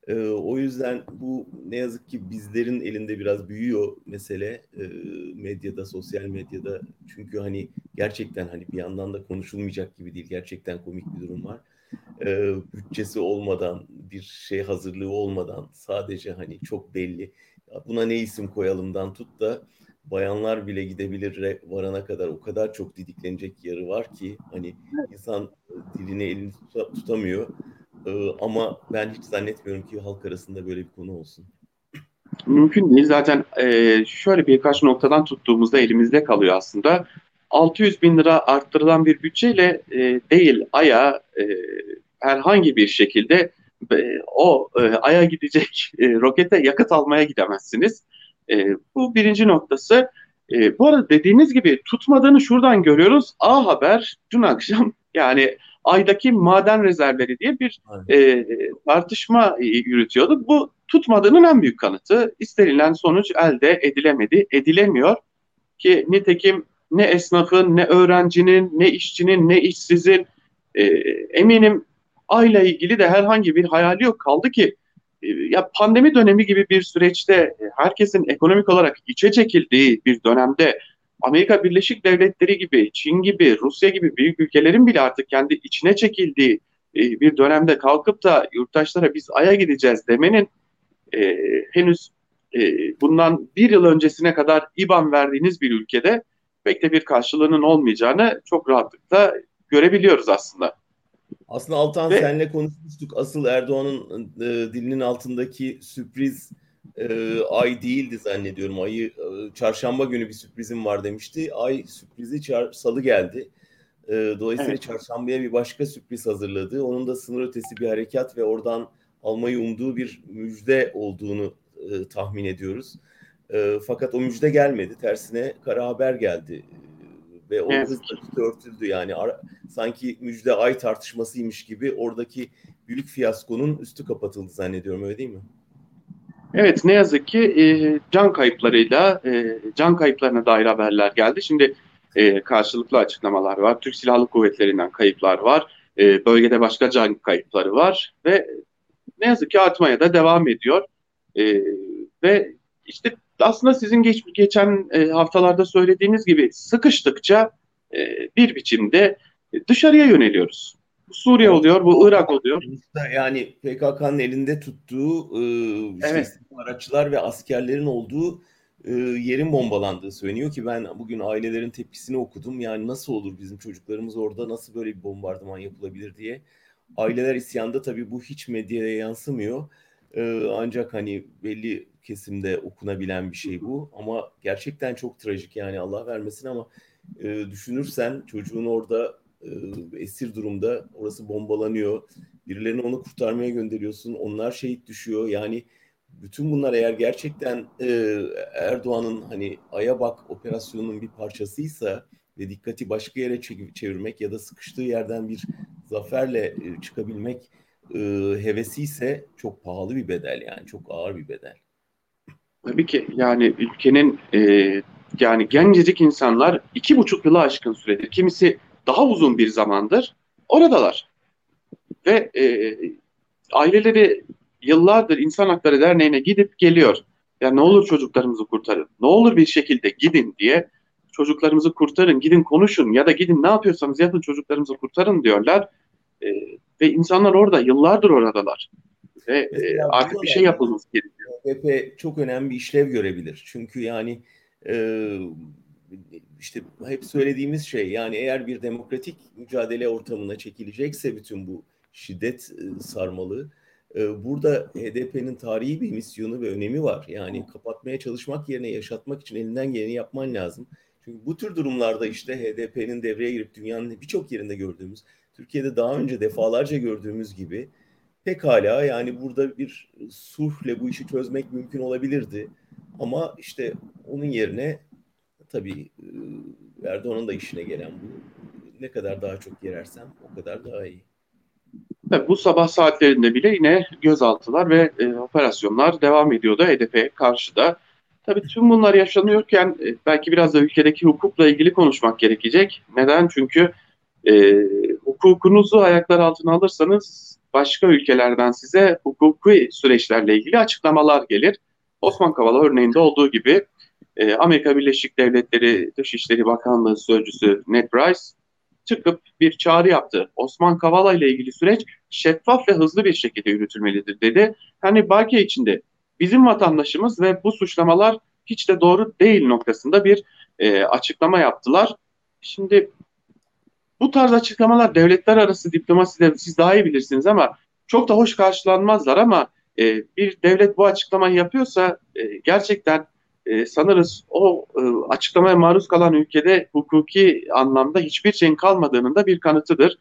E, 0.08 0.14
o 0.28 0.58
yüzden 0.58 1.02
bu 1.12 1.46
ne 1.68 1.76
yazık 1.76 2.08
ki 2.08 2.30
bizlerin 2.30 2.80
elinde 2.80 3.18
biraz 3.18 3.48
büyüyor 3.48 3.96
mesele 4.06 4.62
e, 4.76 4.82
medyada, 5.34 5.86
sosyal 5.86 6.24
medyada. 6.24 6.80
Çünkü 7.14 7.38
hani 7.38 7.68
gerçekten 7.94 8.48
hani 8.48 8.66
bir 8.72 8.78
yandan 8.78 9.14
da 9.14 9.24
konuşulmayacak 9.24 9.96
gibi 9.96 10.14
değil. 10.14 10.26
Gerçekten 10.28 10.84
komik 10.84 11.04
bir 11.06 11.28
durum 11.28 11.44
var. 11.44 11.60
E, 12.26 12.54
bütçesi 12.74 13.20
olmadan, 13.20 13.86
bir 13.88 14.22
şey 14.22 14.62
hazırlığı 14.62 15.10
olmadan 15.10 15.68
sadece 15.72 16.32
hani 16.32 16.60
çok 16.60 16.94
belli. 16.94 17.32
Buna 17.86 18.06
ne 18.06 18.16
isim 18.16 18.48
koyalımdan 18.48 19.14
tut 19.14 19.40
da 19.40 19.62
bayanlar 20.04 20.66
bile 20.66 20.84
gidebilir 20.84 21.58
varana 21.66 22.04
kadar 22.04 22.28
o 22.28 22.40
kadar 22.40 22.72
çok 22.72 22.96
didiklenecek 22.96 23.64
yarı 23.64 23.88
var 23.88 24.14
ki 24.14 24.36
hani 24.50 24.76
insan 25.12 25.50
dilini 25.98 26.24
elini 26.24 26.52
tutamıyor. 26.94 27.48
Ee, 28.06 28.10
ama 28.40 28.78
ben 28.92 29.14
hiç 29.14 29.24
zannetmiyorum 29.24 29.86
ki 29.86 30.00
halk 30.00 30.24
arasında 30.24 30.66
böyle 30.66 30.80
bir 30.80 30.92
konu 30.96 31.12
olsun. 31.12 31.44
Mümkün 32.46 32.96
değil. 32.96 33.06
Zaten 33.06 33.44
e, 33.62 34.04
şöyle 34.06 34.46
birkaç 34.46 34.82
noktadan 34.82 35.24
tuttuğumuzda 35.24 35.78
elimizde 35.78 36.24
kalıyor 36.24 36.56
aslında. 36.56 37.06
600 37.50 38.02
bin 38.02 38.18
lira 38.18 38.46
arttırılan 38.46 39.06
bir 39.06 39.22
bütçeyle 39.22 39.82
e, 39.92 40.20
değil 40.30 40.64
Ay'a 40.72 41.20
e, 41.40 41.44
herhangi 42.20 42.76
bir 42.76 42.86
şekilde 42.86 43.52
e, 43.92 43.96
o 44.26 44.68
e, 44.80 44.82
Ay'a 44.82 45.24
gidecek 45.24 45.92
e, 45.98 46.12
rokete 46.12 46.62
yakıt 46.62 46.92
almaya 46.92 47.24
gidemezsiniz. 47.24 48.02
E, 48.50 48.66
bu 48.94 49.14
birinci 49.14 49.48
noktası. 49.48 50.10
E, 50.52 50.78
bu 50.78 50.86
arada 50.86 51.08
dediğiniz 51.08 51.52
gibi 51.52 51.82
tutmadığını 51.84 52.40
şuradan 52.40 52.82
görüyoruz. 52.82 53.34
A 53.40 53.66
Haber 53.66 54.16
dün 54.32 54.42
akşam 54.42 54.92
yani 55.14 55.56
aydaki 55.84 56.32
maden 56.32 56.84
rezervleri 56.84 57.38
diye 57.38 57.58
bir 57.60 57.80
e, 58.10 58.46
tartışma 58.86 59.56
yürütüyordu. 59.60 60.46
Bu 60.48 60.72
tutmadığının 60.88 61.44
en 61.44 61.62
büyük 61.62 61.78
kanıtı. 61.78 62.34
İstenilen 62.40 62.92
sonuç 62.92 63.32
elde 63.42 63.80
edilemedi, 63.82 64.46
edilemiyor 64.52 65.16
ki 65.78 66.06
nitekim 66.08 66.64
ne 66.90 67.04
esnafın, 67.04 67.76
ne 67.76 67.84
öğrencinin, 67.84 68.70
ne 68.74 68.90
işçinin, 68.90 69.48
ne 69.48 69.60
işsizin 69.60 70.26
e, 70.74 70.84
eminim 71.30 71.84
ayla 72.28 72.60
ilgili 72.62 72.98
de 72.98 73.08
herhangi 73.08 73.56
bir 73.56 73.64
hayali 73.64 74.04
yok. 74.04 74.20
Kaldı 74.20 74.50
ki 74.50 74.76
e, 75.22 75.28
ya 75.28 75.70
pandemi 75.74 76.14
dönemi 76.14 76.46
gibi 76.46 76.66
bir 76.70 76.82
süreçte 76.82 77.54
herkesin 77.76 78.28
ekonomik 78.28 78.68
olarak 78.68 78.96
içe 79.06 79.32
çekildiği 79.32 80.00
bir 80.06 80.22
dönemde 80.24 80.78
Amerika 81.22 81.64
Birleşik 81.64 82.04
Devletleri 82.04 82.58
gibi, 82.58 82.90
Çin 82.92 83.22
gibi, 83.22 83.58
Rusya 83.62 83.88
gibi 83.88 84.16
büyük 84.16 84.40
ülkelerin 84.40 84.86
bile 84.86 85.00
artık 85.00 85.28
kendi 85.28 85.54
içine 85.54 85.96
çekildiği 85.96 86.60
e, 86.96 87.00
bir 87.00 87.36
dönemde 87.36 87.78
kalkıp 87.78 88.22
da 88.22 88.48
yurttaşlara 88.52 89.14
biz 89.14 89.28
Ay'a 89.30 89.54
gideceğiz 89.54 90.08
demenin 90.08 90.48
e, 91.14 91.36
henüz 91.72 92.10
e, 92.54 92.60
bundan 93.00 93.48
bir 93.56 93.70
yıl 93.70 93.84
öncesine 93.84 94.34
kadar 94.34 94.66
IBAN 94.76 95.12
verdiğiniz 95.12 95.60
bir 95.60 95.70
ülkede 95.70 96.22
pek 96.64 96.82
de 96.82 96.92
bir 96.92 97.04
karşılığının 97.04 97.62
olmayacağını 97.62 98.40
çok 98.44 98.68
rahatlıkla 98.68 99.34
görebiliyoruz 99.68 100.28
aslında. 100.28 100.76
Aslında 101.48 101.78
Altan 101.78 102.10
Ve, 102.10 102.18
senle 102.18 102.52
konuşmuştuk. 102.52 103.12
Asıl 103.16 103.44
Erdoğan'ın 103.44 104.32
e, 104.40 104.72
dilinin 104.72 105.00
altındaki 105.00 105.78
sürpriz 105.82 106.50
e, 106.96 107.38
ay 107.40 107.82
değildi 107.82 108.18
zannediyorum. 108.18 108.80
Ayı 108.80 109.06
e, 109.06 109.54
çarşamba 109.54 110.04
günü 110.04 110.28
bir 110.28 110.32
sürprizim 110.32 110.84
var 110.84 111.04
demişti. 111.04 111.54
Ay 111.54 111.84
sürprizi 111.86 112.42
çar, 112.42 112.72
salı 112.72 113.02
geldi. 113.02 113.48
E, 114.08 114.12
dolayısıyla 114.12 114.72
evet. 114.72 114.82
çarşambaya 114.82 115.40
bir 115.40 115.52
başka 115.52 115.86
sürpriz 115.86 116.26
hazırladı. 116.26 116.82
Onun 116.82 117.06
da 117.06 117.16
sınır 117.16 117.48
ötesi 117.48 117.76
bir 117.76 117.88
harekat 117.88 118.36
ve 118.36 118.44
oradan 118.44 118.88
almayı 119.22 119.60
umduğu 119.60 119.96
bir 119.96 120.22
müjde 120.28 120.90
olduğunu 120.94 121.54
e, 121.76 122.08
tahmin 122.08 122.44
ediyoruz. 122.44 122.94
E, 123.50 123.78
fakat 123.86 124.14
o 124.14 124.20
müjde 124.20 124.50
gelmedi. 124.50 124.94
Tersine 125.00 125.54
kara 125.64 125.86
haber 125.86 126.14
geldi. 126.14 126.62
Ve 127.50 127.62
o 127.62 127.72
evet. 127.72 127.88
hızla 127.88 128.42
örtüldü. 128.42 128.86
Yani 128.86 129.14
ara, 129.14 129.40
sanki 129.68 130.16
müjde 130.20 130.52
ay 130.52 130.78
tartışmasıymış 130.78 131.64
gibi 131.64 131.92
oradaki 131.92 132.48
büyük 132.88 133.08
fiyaskonun 133.08 133.76
üstü 133.76 134.04
kapatıldı 134.04 134.52
zannediyorum 134.52 135.02
öyle 135.02 135.18
değil 135.18 135.30
mi? 135.30 135.42
Evet 136.54 136.84
ne 136.84 136.92
yazık 136.92 137.26
ki 137.26 137.38
e, 137.38 137.64
can 138.10 138.32
kayıplarıyla 138.32 139.20
e, 139.24 139.58
can 139.74 139.96
kayıplarına 139.96 140.46
dair 140.46 140.66
haberler 140.66 141.12
geldi. 141.16 141.42
Şimdi 141.42 141.74
e, 142.16 142.40
karşılıklı 142.40 142.98
açıklamalar 142.98 143.58
var. 143.58 143.80
Türk 143.80 143.96
Silahlı 143.96 144.26
Kuvvetleri'nden 144.26 144.90
kayıplar 144.90 145.38
var. 145.38 145.66
E, 145.98 146.24
bölgede 146.26 146.60
başka 146.60 146.90
can 146.90 147.14
kayıpları 147.14 147.72
var 147.72 148.14
ve 148.24 148.46
ne 149.18 149.26
yazık 149.26 149.50
ki 149.50 149.60
artmaya 149.60 150.00
da 150.00 150.14
devam 150.14 150.48
ediyor. 150.48 150.84
E, 151.36 151.62
ve 152.22 152.52
işte 152.86 153.16
aslında 153.40 153.74
sizin 153.74 154.02
geç, 154.02 154.22
geçen 154.34 154.88
e, 154.92 155.06
haftalarda 155.06 155.64
söylediğiniz 155.64 156.24
gibi 156.24 156.52
sıkıştıkça 156.52 157.50
e, 157.94 158.28
bir 158.36 158.54
biçimde 158.54 159.18
dışarıya 159.68 160.04
yöneliyoruz. 160.04 160.76
Suriye 161.12 161.50
oluyor, 161.50 161.84
bu 161.84 162.08
Irak 162.08 162.30
oluyor. 162.30 162.62
Yani 163.14 163.54
PKK'nın 163.62 164.18
elinde 164.18 164.60
tuttuğu 164.60 165.38
e, 165.38 165.42
işte 165.94 166.08
evet. 166.08 166.38
araçlar 166.56 167.12
ve 167.12 167.18
askerlerin 167.18 167.86
olduğu 167.86 168.42
e, 168.84 168.92
yerin 168.94 169.52
bombalandığı 169.52 170.12
söyleniyor 170.12 170.52
ki 170.52 170.66
ben 170.66 170.86
bugün 170.98 171.20
ailelerin 171.20 171.70
tepkisini 171.70 172.16
okudum. 172.16 172.60
Yani 172.60 172.86
nasıl 172.86 173.12
olur 173.12 173.38
bizim 173.38 173.58
çocuklarımız 173.58 174.16
orada 174.16 174.48
nasıl 174.48 174.74
böyle 174.74 174.96
bir 174.96 175.02
bombardıman 175.02 175.58
yapılabilir 175.58 176.16
diye. 176.16 176.42
Aileler 176.96 177.34
isyanda 177.34 177.82
tabii 177.82 178.10
bu 178.10 178.22
hiç 178.22 178.48
medyaya 178.48 178.96
yansımıyor. 178.96 179.68
E, 180.14 180.42
ancak 180.56 180.94
hani 180.94 181.26
belli 181.44 181.88
kesimde 182.02 182.58
okunabilen 182.58 183.30
bir 183.30 183.36
şey 183.36 183.60
bu. 183.60 183.90
Ama 183.98 184.30
gerçekten 184.42 184.94
çok 184.94 185.18
trajik 185.18 185.56
yani 185.56 185.80
Allah 185.80 186.06
vermesin 186.06 186.48
ama 186.48 186.66
e, 187.20 187.50
düşünürsen 187.50 188.22
çocuğun 188.26 188.66
orada 188.66 189.21
esir 189.96 190.34
durumda 190.34 190.88
orası 190.94 191.28
bombalanıyor. 191.28 192.02
Birilerini 192.48 192.80
onu 192.80 193.02
kurtarmaya 193.02 193.50
gönderiyorsun. 193.50 194.14
Onlar 194.14 194.52
şehit 194.52 194.86
düşüyor. 194.86 195.28
Yani 195.28 195.64
bütün 196.08 196.52
bunlar 196.52 196.72
eğer 196.72 196.92
gerçekten 196.92 197.66
e, 197.80 198.18
Erdoğan'ın 198.54 199.22
hani 199.22 199.58
Ay'a 199.72 200.00
bak 200.00 200.30
operasyonunun 200.30 201.02
bir 201.02 201.08
parçasıysa 201.08 202.06
ve 202.38 202.50
dikkati 202.50 202.88
başka 202.88 203.20
yere 203.20 203.40
çevirmek 203.74 204.20
ya 204.20 204.32
da 204.32 204.38
sıkıştığı 204.38 204.82
yerden 204.82 205.28
bir 205.28 205.42
zaferle 205.86 206.46
e, 206.46 206.80
çıkabilmek 206.80 207.50
e, 207.94 207.98
hevesi 208.42 208.82
ise 208.82 209.24
çok 209.36 209.64
pahalı 209.64 209.96
bir 209.96 210.08
bedel 210.08 210.42
yani 210.46 210.66
çok 210.66 210.82
ağır 210.88 211.16
bir 211.16 211.28
bedel. 211.28 211.56
Tabii 212.64 212.86
ki 212.86 213.06
yani 213.16 213.54
ülkenin 213.58 214.20
e, 214.34 214.82
yani 215.20 215.48
gencecik 215.48 216.00
insanlar 216.00 216.60
iki 216.74 216.96
buçuk 216.96 217.24
yıla 217.24 217.40
aşkın 217.40 217.72
süredir 217.72 218.10
kimisi 218.10 218.58
daha 218.86 219.04
uzun 219.04 219.38
bir 219.38 219.48
zamandır 219.48 220.16
oradalar 220.48 221.08
ve 222.06 222.30
e, 222.36 222.76
aileleri 223.52 224.24
yıllardır 224.62 225.18
İnsan 225.18 225.48
Hakları 225.48 225.80
Derneği'ne 225.80 226.20
gidip 226.20 226.58
geliyor. 226.58 226.96
Ya 227.40 227.50
ne 227.50 227.60
olur 227.60 227.86
çocuklarımızı 227.86 228.44
kurtarın. 228.46 228.88
Ne 229.00 229.06
olur 229.06 229.36
bir 229.36 229.46
şekilde 229.46 229.90
gidin 229.98 230.34
diye 230.38 230.68
çocuklarımızı 231.12 231.72
kurtarın, 231.74 232.20
gidin 232.20 232.42
konuşun 232.42 232.92
ya 232.92 233.06
da 233.06 233.12
gidin 233.12 233.42
ne 233.42 233.48
yapıyorsanız 233.48 234.00
yapın 234.00 234.20
çocuklarımızı 234.20 234.74
kurtarın 234.74 235.24
diyorlar. 235.24 235.68
E, 236.22 236.26
ve 236.80 236.90
insanlar 236.90 237.34
orada, 237.34 237.60
yıllardır 237.60 238.10
oradalar. 238.10 238.70
Ve 239.28 239.38
e, 239.38 239.82
artık 239.90 240.22
bir 240.22 240.28
şey 240.28 240.42
yapılması 240.42 240.88
gerekiyor. 240.92 241.30
HDP 241.44 241.98
çok 241.98 242.18
önemli 242.18 242.50
bir 242.50 242.56
işlev 242.56 242.88
görebilir. 242.88 243.42
Çünkü 243.46 243.80
yani 243.80 244.20
e, 244.66 244.74
işte 246.40 246.62
hep 246.84 247.04
söylediğimiz 247.04 247.66
şey 247.66 247.90
yani 247.90 248.16
eğer 248.16 248.46
bir 248.46 248.62
demokratik 248.62 249.16
mücadele 249.36 249.88
ortamına 249.88 250.36
çekilecekse 250.36 251.16
bütün 251.16 251.46
bu 251.46 251.62
şiddet 251.92 252.50
e, 252.50 252.80
sarmalı 252.80 253.50
ee, 253.96 254.24
burada 254.24 254.70
HDP'nin 254.74 255.34
tarihi 255.34 255.80
bir 255.80 255.90
misyonu 255.90 256.40
ve 256.40 256.50
önemi 256.50 256.82
var. 256.82 257.04
Yani 257.08 257.46
kapatmaya 257.46 257.98
çalışmak 257.98 258.48
yerine 258.48 258.68
yaşatmak 258.68 259.22
için 259.22 259.36
elinden 259.36 259.72
geleni 259.72 259.92
yapman 259.92 260.34
lazım. 260.34 260.66
Çünkü 261.04 261.26
bu 261.26 261.36
tür 261.36 261.56
durumlarda 261.56 262.06
işte 262.06 262.36
HDP'nin 262.36 263.02
devreye 263.02 263.32
girip 263.32 263.54
dünyanın 263.54 264.00
birçok 264.00 264.32
yerinde 264.32 264.56
gördüğümüz, 264.56 265.04
Türkiye'de 265.34 265.76
daha 265.76 265.96
önce 265.96 266.20
defalarca 266.20 266.78
gördüğümüz 266.78 267.34
gibi 267.34 267.68
pekala 268.24 268.84
yani 268.84 269.20
burada 269.20 269.58
bir 269.58 269.92
sulhle 270.10 270.80
bu 270.80 270.88
işi 270.88 271.06
çözmek 271.06 271.52
mümkün 271.52 271.80
olabilirdi. 271.80 272.48
Ama 272.98 273.34
işte 273.38 273.72
onun 274.08 274.24
yerine 274.24 274.78
tabii 275.52 275.90
Erdoğan'ın 276.84 277.28
da 277.28 277.32
işine 277.32 277.62
gelen 277.62 277.90
bu. 277.90 278.06
Ne 278.80 278.90
kadar 278.90 279.22
daha 279.22 279.36
çok 279.36 279.52
yerersem 279.62 280.06
o 280.30 280.34
kadar 280.34 280.64
daha 280.64 280.86
iyi. 280.86 281.00
Bu 282.28 282.36
sabah 282.36 282.68
saatlerinde 282.68 283.34
bile 283.34 283.48
yine 283.54 283.86
gözaltılar 284.00 284.70
ve 284.70 284.92
e, 284.98 285.14
operasyonlar 285.14 286.00
devam 286.00 286.32
ediyordu 286.32 286.64
HDP'ye 286.64 287.08
karşı 287.08 287.56
da. 287.56 287.76
Tabii 288.22 288.42
tüm 288.42 288.70
bunlar 288.70 288.94
yaşanıyorken 288.94 289.76
e, 289.86 289.94
belki 290.06 290.32
biraz 290.32 290.54
da 290.54 290.58
ülkedeki 290.58 291.06
hukukla 291.06 291.48
ilgili 291.48 291.72
konuşmak 291.72 292.18
gerekecek. 292.18 292.82
Neden? 292.96 293.28
Çünkü 293.28 293.72
e, 294.28 294.54
hukukunuzu 295.04 295.78
ayaklar 295.78 296.18
altına 296.18 296.52
alırsanız 296.52 297.38
başka 297.54 297.86
ülkelerden 297.86 298.50
size 298.50 298.98
hukuki 299.04 299.68
süreçlerle 299.70 300.36
ilgili 300.36 300.58
açıklamalar 300.58 301.24
gelir. 301.28 301.56
Osman 302.00 302.32
Kavala 302.32 302.62
örneğinde 302.62 302.98
olduğu 302.98 303.30
gibi 303.30 303.66
e, 304.16 304.34
Amerika 304.34 304.76
Birleşik 304.76 305.18
Devletleri 305.18 305.92
Dışişleri 305.96 306.44
Bakanlığı 306.44 306.96
Sözcüsü 306.96 307.62
Ned 307.66 307.88
Price 307.88 308.20
çıkıp 308.84 309.20
bir 309.40 309.52
çağrı 309.52 309.88
yaptı. 309.88 310.30
Osman 310.36 310.78
Kavala 310.78 311.14
ile 311.14 311.30
ilgili 311.30 311.52
süreç 311.52 311.84
şeffaf 312.10 312.68
ve 312.68 312.72
hızlı 312.72 313.04
bir 313.04 313.12
şekilde 313.12 313.50
yürütülmelidir 313.50 314.20
dedi. 314.20 314.54
Hani 314.80 315.08
Baki 315.08 315.38
içinde 315.38 315.82
bizim 316.20 316.46
vatandaşımız 316.46 317.20
ve 317.20 317.42
bu 317.44 317.52
suçlamalar 317.52 318.16
hiç 318.46 318.68
de 318.68 318.80
doğru 318.80 319.12
değil 319.20 319.46
noktasında 319.46 320.04
bir 320.04 320.22
e, 320.58 320.84
açıklama 320.84 321.38
yaptılar. 321.38 321.96
Şimdi 322.40 322.90
bu 324.00 324.10
tarz 324.10 324.32
açıklamalar 324.32 324.94
devletler 324.94 325.36
arası 325.36 325.72
diplomaside 325.72 326.34
siz 326.38 326.58
daha 326.58 326.74
iyi 326.74 326.84
bilirsiniz 326.84 327.26
ama 327.26 327.58
çok 327.86 328.08
da 328.08 328.14
hoş 328.14 328.36
karşılanmazlar 328.36 329.16
ama 329.16 329.46
e, 329.78 330.04
bir 330.16 330.42
devlet 330.42 330.78
bu 330.78 330.86
açıklamayı 330.86 331.34
yapıyorsa 331.34 331.98
e, 332.16 332.36
gerçekten 332.44 333.06
e, 333.46 333.66
sanırız 333.66 334.24
o 334.28 334.66
e, 334.76 334.82
açıklamaya 335.14 335.56
maruz 335.56 335.88
kalan 335.88 336.12
ülkede 336.12 336.68
hukuki 336.72 337.44
anlamda 337.52 337.98
hiçbir 337.98 338.32
şeyin 338.32 338.56
kalmadığının 338.56 339.14
da 339.14 339.26
bir 339.26 339.40
kanıtıdır. 339.40 339.98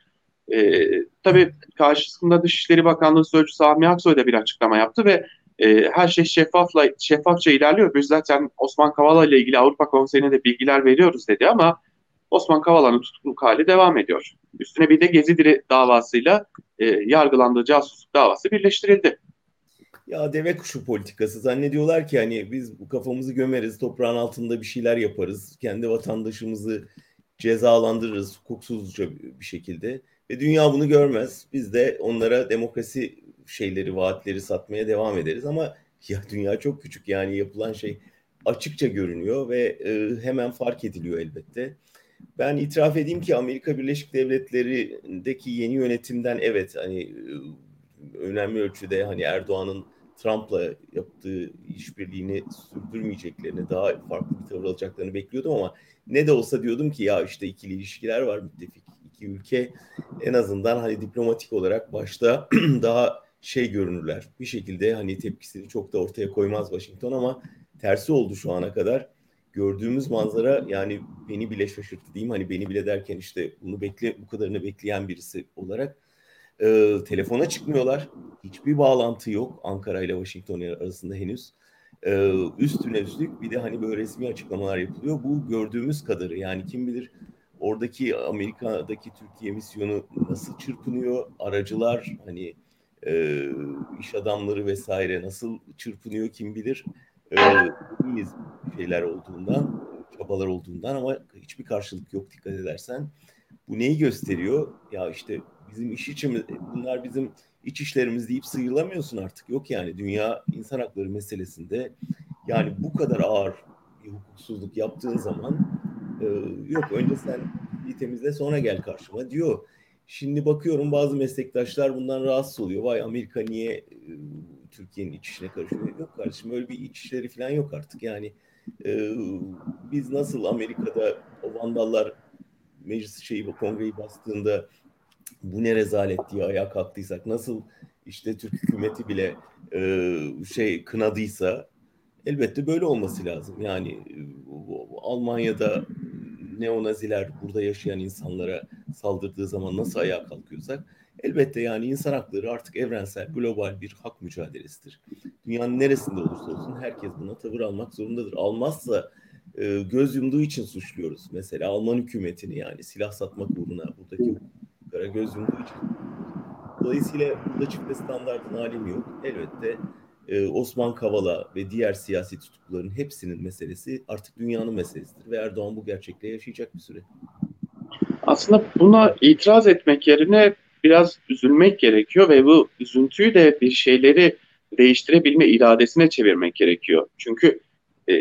E, 0.53 0.87
tabii 1.23 1.53
karşısında 1.77 2.43
Dışişleri 2.43 2.85
Bakanlığı 2.85 3.25
Sözcüsü 3.25 3.55
Sami 3.55 3.87
Aksoy 3.87 4.17
da 4.17 4.27
bir 4.27 4.33
açıklama 4.33 4.77
yaptı 4.77 5.05
ve 5.05 5.27
e, 5.59 5.89
her 5.93 6.07
şey 6.07 6.25
şeffafla 6.25 6.85
şeffafça 6.99 7.51
ilerliyor. 7.51 7.93
Biz 7.93 8.07
zaten 8.07 8.49
Osman 8.57 8.93
Kavala 8.93 9.25
ile 9.25 9.39
ilgili 9.39 9.57
Avrupa 9.57 9.85
Konseyi'ne 9.85 10.31
de 10.31 10.43
bilgiler 10.43 10.85
veriyoruz 10.85 11.27
dedi 11.27 11.47
ama 11.47 11.81
Osman 12.31 12.61
Kavala'nın 12.61 13.01
tutukluk 13.01 13.43
hali 13.43 13.67
devam 13.67 13.97
ediyor. 13.97 14.31
Üstüne 14.59 14.89
bir 14.89 15.01
de 15.01 15.05
Gezi 15.05 15.63
davasıyla 15.69 16.45
e, 16.79 16.85
yargılandığı 16.85 17.65
casusluk 17.65 18.13
davası 18.13 18.51
birleştirildi. 18.51 19.19
Ya 20.11 20.33
deve 20.33 20.57
kuşu 20.57 20.85
politikası 20.85 21.39
zannediyorlar 21.39 22.07
ki 22.07 22.19
hani 22.19 22.51
biz 22.51 22.73
kafamızı 22.89 23.33
gömeriz, 23.33 23.77
toprağın 23.77 24.15
altında 24.15 24.61
bir 24.61 24.65
şeyler 24.65 24.97
yaparız, 24.97 25.57
kendi 25.61 25.89
vatandaşımızı 25.89 26.87
cezalandırırız 27.37 28.37
hukuksuzca 28.39 29.09
bir 29.39 29.45
şekilde 29.45 30.01
ve 30.29 30.39
dünya 30.39 30.73
bunu 30.73 30.87
görmez. 30.87 31.45
Biz 31.53 31.73
de 31.73 31.97
onlara 31.99 32.49
demokrasi 32.49 33.15
şeyleri, 33.45 33.95
vaatleri 33.95 34.41
satmaya 34.41 34.87
devam 34.87 35.17
ederiz 35.17 35.45
ama 35.45 35.77
ya 36.07 36.21
dünya 36.31 36.59
çok 36.59 36.81
küçük 36.81 37.07
yani 37.07 37.37
yapılan 37.37 37.73
şey 37.73 37.99
açıkça 38.45 38.87
görünüyor 38.87 39.49
ve 39.49 39.59
e, 39.59 40.15
hemen 40.23 40.51
fark 40.51 40.83
ediliyor 40.83 41.19
elbette. 41.19 41.77
Ben 42.37 42.57
itiraf 42.57 42.97
edeyim 42.97 43.21
ki 43.21 43.35
Amerika 43.35 43.77
Birleşik 43.77 44.13
Devletleri'ndeki 44.13 45.51
yeni 45.51 45.73
yönetimden 45.73 46.39
evet 46.41 46.75
hani 46.75 47.01
e, 47.01 48.17
önemli 48.17 48.61
ölçüde 48.61 49.03
hani 49.03 49.21
Erdoğan'ın 49.21 49.85
Trump'la 50.23 50.63
yaptığı 50.91 51.51
işbirliğini 51.75 52.43
sürdürmeyeceklerini, 52.69 53.69
daha 53.69 53.99
farklı 54.09 54.35
bir 54.43 54.49
tavır 54.49 54.63
alacaklarını 54.63 55.13
bekliyordum 55.13 55.53
ama 55.53 55.73
ne 56.07 56.27
de 56.27 56.31
olsa 56.31 56.63
diyordum 56.63 56.91
ki 56.91 57.03
ya 57.03 57.23
işte 57.23 57.47
ikili 57.47 57.73
ilişkiler 57.73 58.21
var 58.21 58.39
müttefik 58.39 58.83
iki 59.05 59.27
ülke 59.27 59.73
en 60.21 60.33
azından 60.33 60.77
hani 60.77 61.01
diplomatik 61.01 61.53
olarak 61.53 61.93
başta 61.93 62.49
daha 62.81 63.19
şey 63.41 63.71
görünürler. 63.71 64.29
Bir 64.39 64.45
şekilde 64.45 64.93
hani 64.93 65.17
tepkisini 65.17 65.69
çok 65.69 65.93
da 65.93 65.97
ortaya 65.97 66.29
koymaz 66.29 66.69
Washington 66.69 67.11
ama 67.11 67.41
tersi 67.79 68.11
oldu 68.11 68.35
şu 68.35 68.51
ana 68.51 68.73
kadar. 68.73 69.07
Gördüğümüz 69.53 70.11
manzara 70.11 70.65
yani 70.67 71.01
beni 71.29 71.49
bile 71.49 71.67
şaşırttı 71.67 72.13
diyeyim. 72.13 72.31
Hani 72.31 72.49
beni 72.49 72.69
bile 72.69 72.85
derken 72.85 73.17
işte 73.17 73.51
bunu 73.61 73.81
bekle 73.81 74.15
bu 74.21 74.27
kadarını 74.27 74.63
bekleyen 74.63 75.07
birisi 75.07 75.45
olarak 75.55 75.97
e, 76.61 76.97
telefona 77.03 77.49
çıkmıyorlar. 77.49 78.09
Hiçbir 78.43 78.77
bağlantı 78.77 79.31
yok 79.31 79.59
Ankara 79.63 80.01
ile 80.01 80.13
Washington 80.13 80.61
arasında 80.61 81.15
henüz. 81.15 81.53
Ee, 82.03 82.33
üstüne 82.57 82.99
üstlük 82.99 83.41
bir 83.41 83.51
de 83.51 83.57
hani 83.57 83.81
böyle 83.81 83.97
resmi 83.97 84.27
açıklamalar 84.27 84.77
yapılıyor. 84.77 85.23
Bu 85.23 85.47
gördüğümüz 85.47 86.03
kadarı 86.03 86.37
yani 86.37 86.65
kim 86.65 86.87
bilir 86.87 87.11
oradaki 87.59 88.17
Amerika'daki 88.17 89.09
Türkiye 89.19 89.51
misyonu 89.51 90.05
nasıl 90.29 90.57
çırpınıyor? 90.57 91.31
Aracılar 91.39 92.15
hani 92.25 92.55
e, 93.07 93.45
iş 93.99 94.15
adamları 94.15 94.65
vesaire 94.65 95.21
nasıl 95.21 95.59
çırpınıyor 95.77 96.29
kim 96.29 96.55
bilir. 96.55 96.85
E, 97.31 97.37
şeyler 98.77 99.01
olduğundan, 99.01 99.87
çabalar 100.17 100.47
olduğundan 100.47 100.95
ama 100.95 101.17
hiçbir 101.35 101.65
karşılık 101.65 102.13
yok 102.13 102.31
dikkat 102.31 102.53
edersen. 102.53 103.09
Bu 103.67 103.79
neyi 103.79 103.97
gösteriyor? 103.97 104.73
Ya 104.91 105.09
işte 105.09 105.41
bizim 105.71 105.93
iş 105.93 106.09
içimiz, 106.09 106.41
bunlar 106.75 107.03
bizim 107.03 107.31
iç 107.63 107.81
işlerimiz 107.81 108.29
deyip 108.29 108.45
sıyrılamıyorsun 108.45 109.17
artık. 109.17 109.49
Yok 109.49 109.71
yani 109.71 109.97
dünya 109.97 110.43
insan 110.53 110.79
hakları 110.79 111.09
meselesinde 111.09 111.91
yani 112.47 112.73
bu 112.77 112.93
kadar 112.93 113.19
ağır 113.19 113.53
bir 114.03 114.09
hukuksuzluk 114.09 114.77
yaptığın 114.77 115.17
zaman 115.17 115.81
e, 116.21 116.25
yok 116.67 116.91
önce 116.91 117.15
sen 117.15 117.39
bir 117.87 117.97
temizle 117.97 118.31
sonra 118.31 118.59
gel 118.59 118.81
karşıma 118.81 119.29
diyor. 119.29 119.59
Şimdi 120.07 120.45
bakıyorum 120.45 120.91
bazı 120.91 121.15
meslektaşlar 121.15 121.95
bundan 121.95 122.23
rahatsız 122.23 122.59
oluyor. 122.59 122.83
Vay 122.83 123.01
Amerika 123.01 123.41
niye 123.41 123.73
e, 123.73 123.85
Türkiye'nin 124.71 125.11
iç 125.11 125.29
işine 125.29 125.47
karışıyor? 125.47 125.99
Yok 125.99 126.13
kardeşim 126.17 126.51
öyle 126.51 126.69
bir 126.69 126.79
iç 126.79 126.99
işleri 126.99 127.27
falan 127.27 127.49
yok 127.49 127.73
artık. 127.73 128.03
Yani 128.03 128.33
e, 128.85 129.11
biz 129.91 130.09
nasıl 130.09 130.45
Amerika'da 130.45 131.17
o 131.43 131.53
vandallar 131.53 132.13
meclis 132.85 133.19
şeyi 133.23 133.45
kongreyi 133.45 133.97
bastığında 133.97 134.65
bu 135.43 135.63
ne 135.63 135.75
rezalet 135.75 136.19
diye 136.31 136.45
ayağa 136.45 136.69
kalktıysak 136.69 137.25
nasıl 137.25 137.61
işte 138.05 138.37
Türk 138.37 138.53
hükümeti 138.53 139.07
bile 139.07 139.35
e, 139.73 140.19
şey 140.53 140.85
kınadıysa 140.85 141.67
elbette 142.25 142.67
böyle 142.67 142.85
olması 142.85 143.25
lazım. 143.25 143.61
Yani 143.61 143.91
e, 143.91 144.15
Almanya'da 145.01 145.85
neonaziler 146.57 147.29
burada 147.41 147.61
yaşayan 147.61 147.99
insanlara 147.99 148.63
saldırdığı 148.95 149.47
zaman 149.47 149.77
nasıl 149.77 149.99
ayağa 149.99 150.25
kalkıyorsak 150.25 150.85
elbette 151.23 151.61
yani 151.61 151.85
insan 151.85 152.13
hakları 152.13 152.51
artık 152.51 152.75
evrensel, 152.75 153.27
global 153.27 153.81
bir 153.81 153.95
hak 154.03 154.21
mücadelesidir. 154.21 155.01
Dünyanın 155.45 155.79
neresinde 155.79 156.19
olursa 156.19 156.51
olsun 156.51 156.75
herkes 156.81 157.11
buna 157.19 157.37
tavır 157.37 157.59
almak 157.59 157.93
zorundadır. 157.93 158.33
Almazsa 158.33 159.11
e, 159.57 159.81
göz 159.81 160.15
yumduğu 160.15 160.41
için 160.41 160.65
suçluyoruz. 160.65 161.27
Mesela 161.31 161.69
Alman 161.69 161.97
hükümetini 161.97 162.57
yani 162.57 162.83
silah 162.83 163.11
satmak 163.11 163.49
uğruna 163.49 163.83
buradaki 163.97 164.35
hukuklara 165.01 165.07
göz 165.07 165.35
yumduğu 165.35 165.63
için. 165.63 165.75
Dolayısıyla 166.83 167.35
burada 167.45 167.69
çifte 167.69 167.93
standartın 167.93 168.55
alemi 168.55 168.89
yok. 168.89 169.21
Elbette 169.23 169.77
e, 170.27 170.47
Osman 170.47 170.95
Kavala 170.95 171.49
ve 171.55 171.71
diğer 171.71 171.93
siyasi 171.93 172.39
tutukluların 172.39 172.97
hepsinin 172.97 173.43
meselesi 173.43 174.03
artık 174.07 174.39
dünyanın 174.39 174.73
meselesidir 174.73 175.31
ve 175.31 175.37
Erdoğan 175.37 175.75
bu 175.75 175.85
gerçekle 175.85 176.27
yaşayacak 176.27 176.75
bir 176.75 176.79
süre. 176.79 176.99
Aslında 178.23 178.63
buna 178.79 179.15
itiraz 179.21 179.67
etmek 179.67 180.07
yerine 180.07 180.53
biraz 180.83 181.19
üzülmek 181.29 181.79
gerekiyor 181.79 182.29
ve 182.29 182.45
bu 182.45 182.67
üzüntüyü 182.79 183.33
de 183.33 183.57
bir 183.61 183.71
şeyleri 183.71 184.35
değiştirebilme 184.77 185.47
iradesine 185.47 186.09
çevirmek 186.09 186.55
gerekiyor. 186.55 187.07
Çünkü 187.17 187.59
e, 188.09 188.13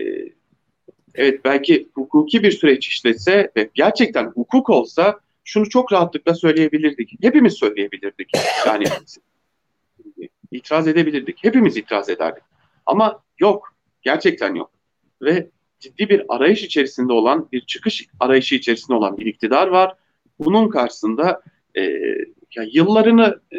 evet 1.14 1.45
belki 1.45 1.88
hukuki 1.95 2.43
bir 2.43 2.51
süreç 2.51 2.88
işletse 2.88 3.51
ve 3.57 3.71
gerçekten 3.75 4.27
hukuk 4.27 4.71
olsa 4.71 5.21
şunu 5.50 5.68
çok 5.68 5.92
rahatlıkla 5.92 6.34
söyleyebilirdik. 6.34 7.12
Hepimiz 7.22 7.54
söyleyebilirdik. 7.54 8.30
Yani 8.66 8.84
itiraz 10.50 10.88
edebilirdik. 10.88 11.44
Hepimiz 11.44 11.76
itiraz 11.76 12.08
ederdik. 12.08 12.42
Ama 12.86 13.22
yok. 13.38 13.74
Gerçekten 14.02 14.54
yok. 14.54 14.70
Ve 15.22 15.50
ciddi 15.80 16.08
bir 16.08 16.22
arayış 16.28 16.62
içerisinde 16.62 17.12
olan, 17.12 17.48
bir 17.52 17.60
çıkış 17.60 18.06
arayışı 18.20 18.54
içerisinde 18.54 18.96
olan 18.96 19.18
bir 19.18 19.26
iktidar 19.26 19.66
var. 19.66 19.94
Bunun 20.38 20.68
karşısında 20.68 21.42
e, 21.76 21.82
ya 22.56 22.64
yıllarını 22.72 23.40
e, 23.52 23.58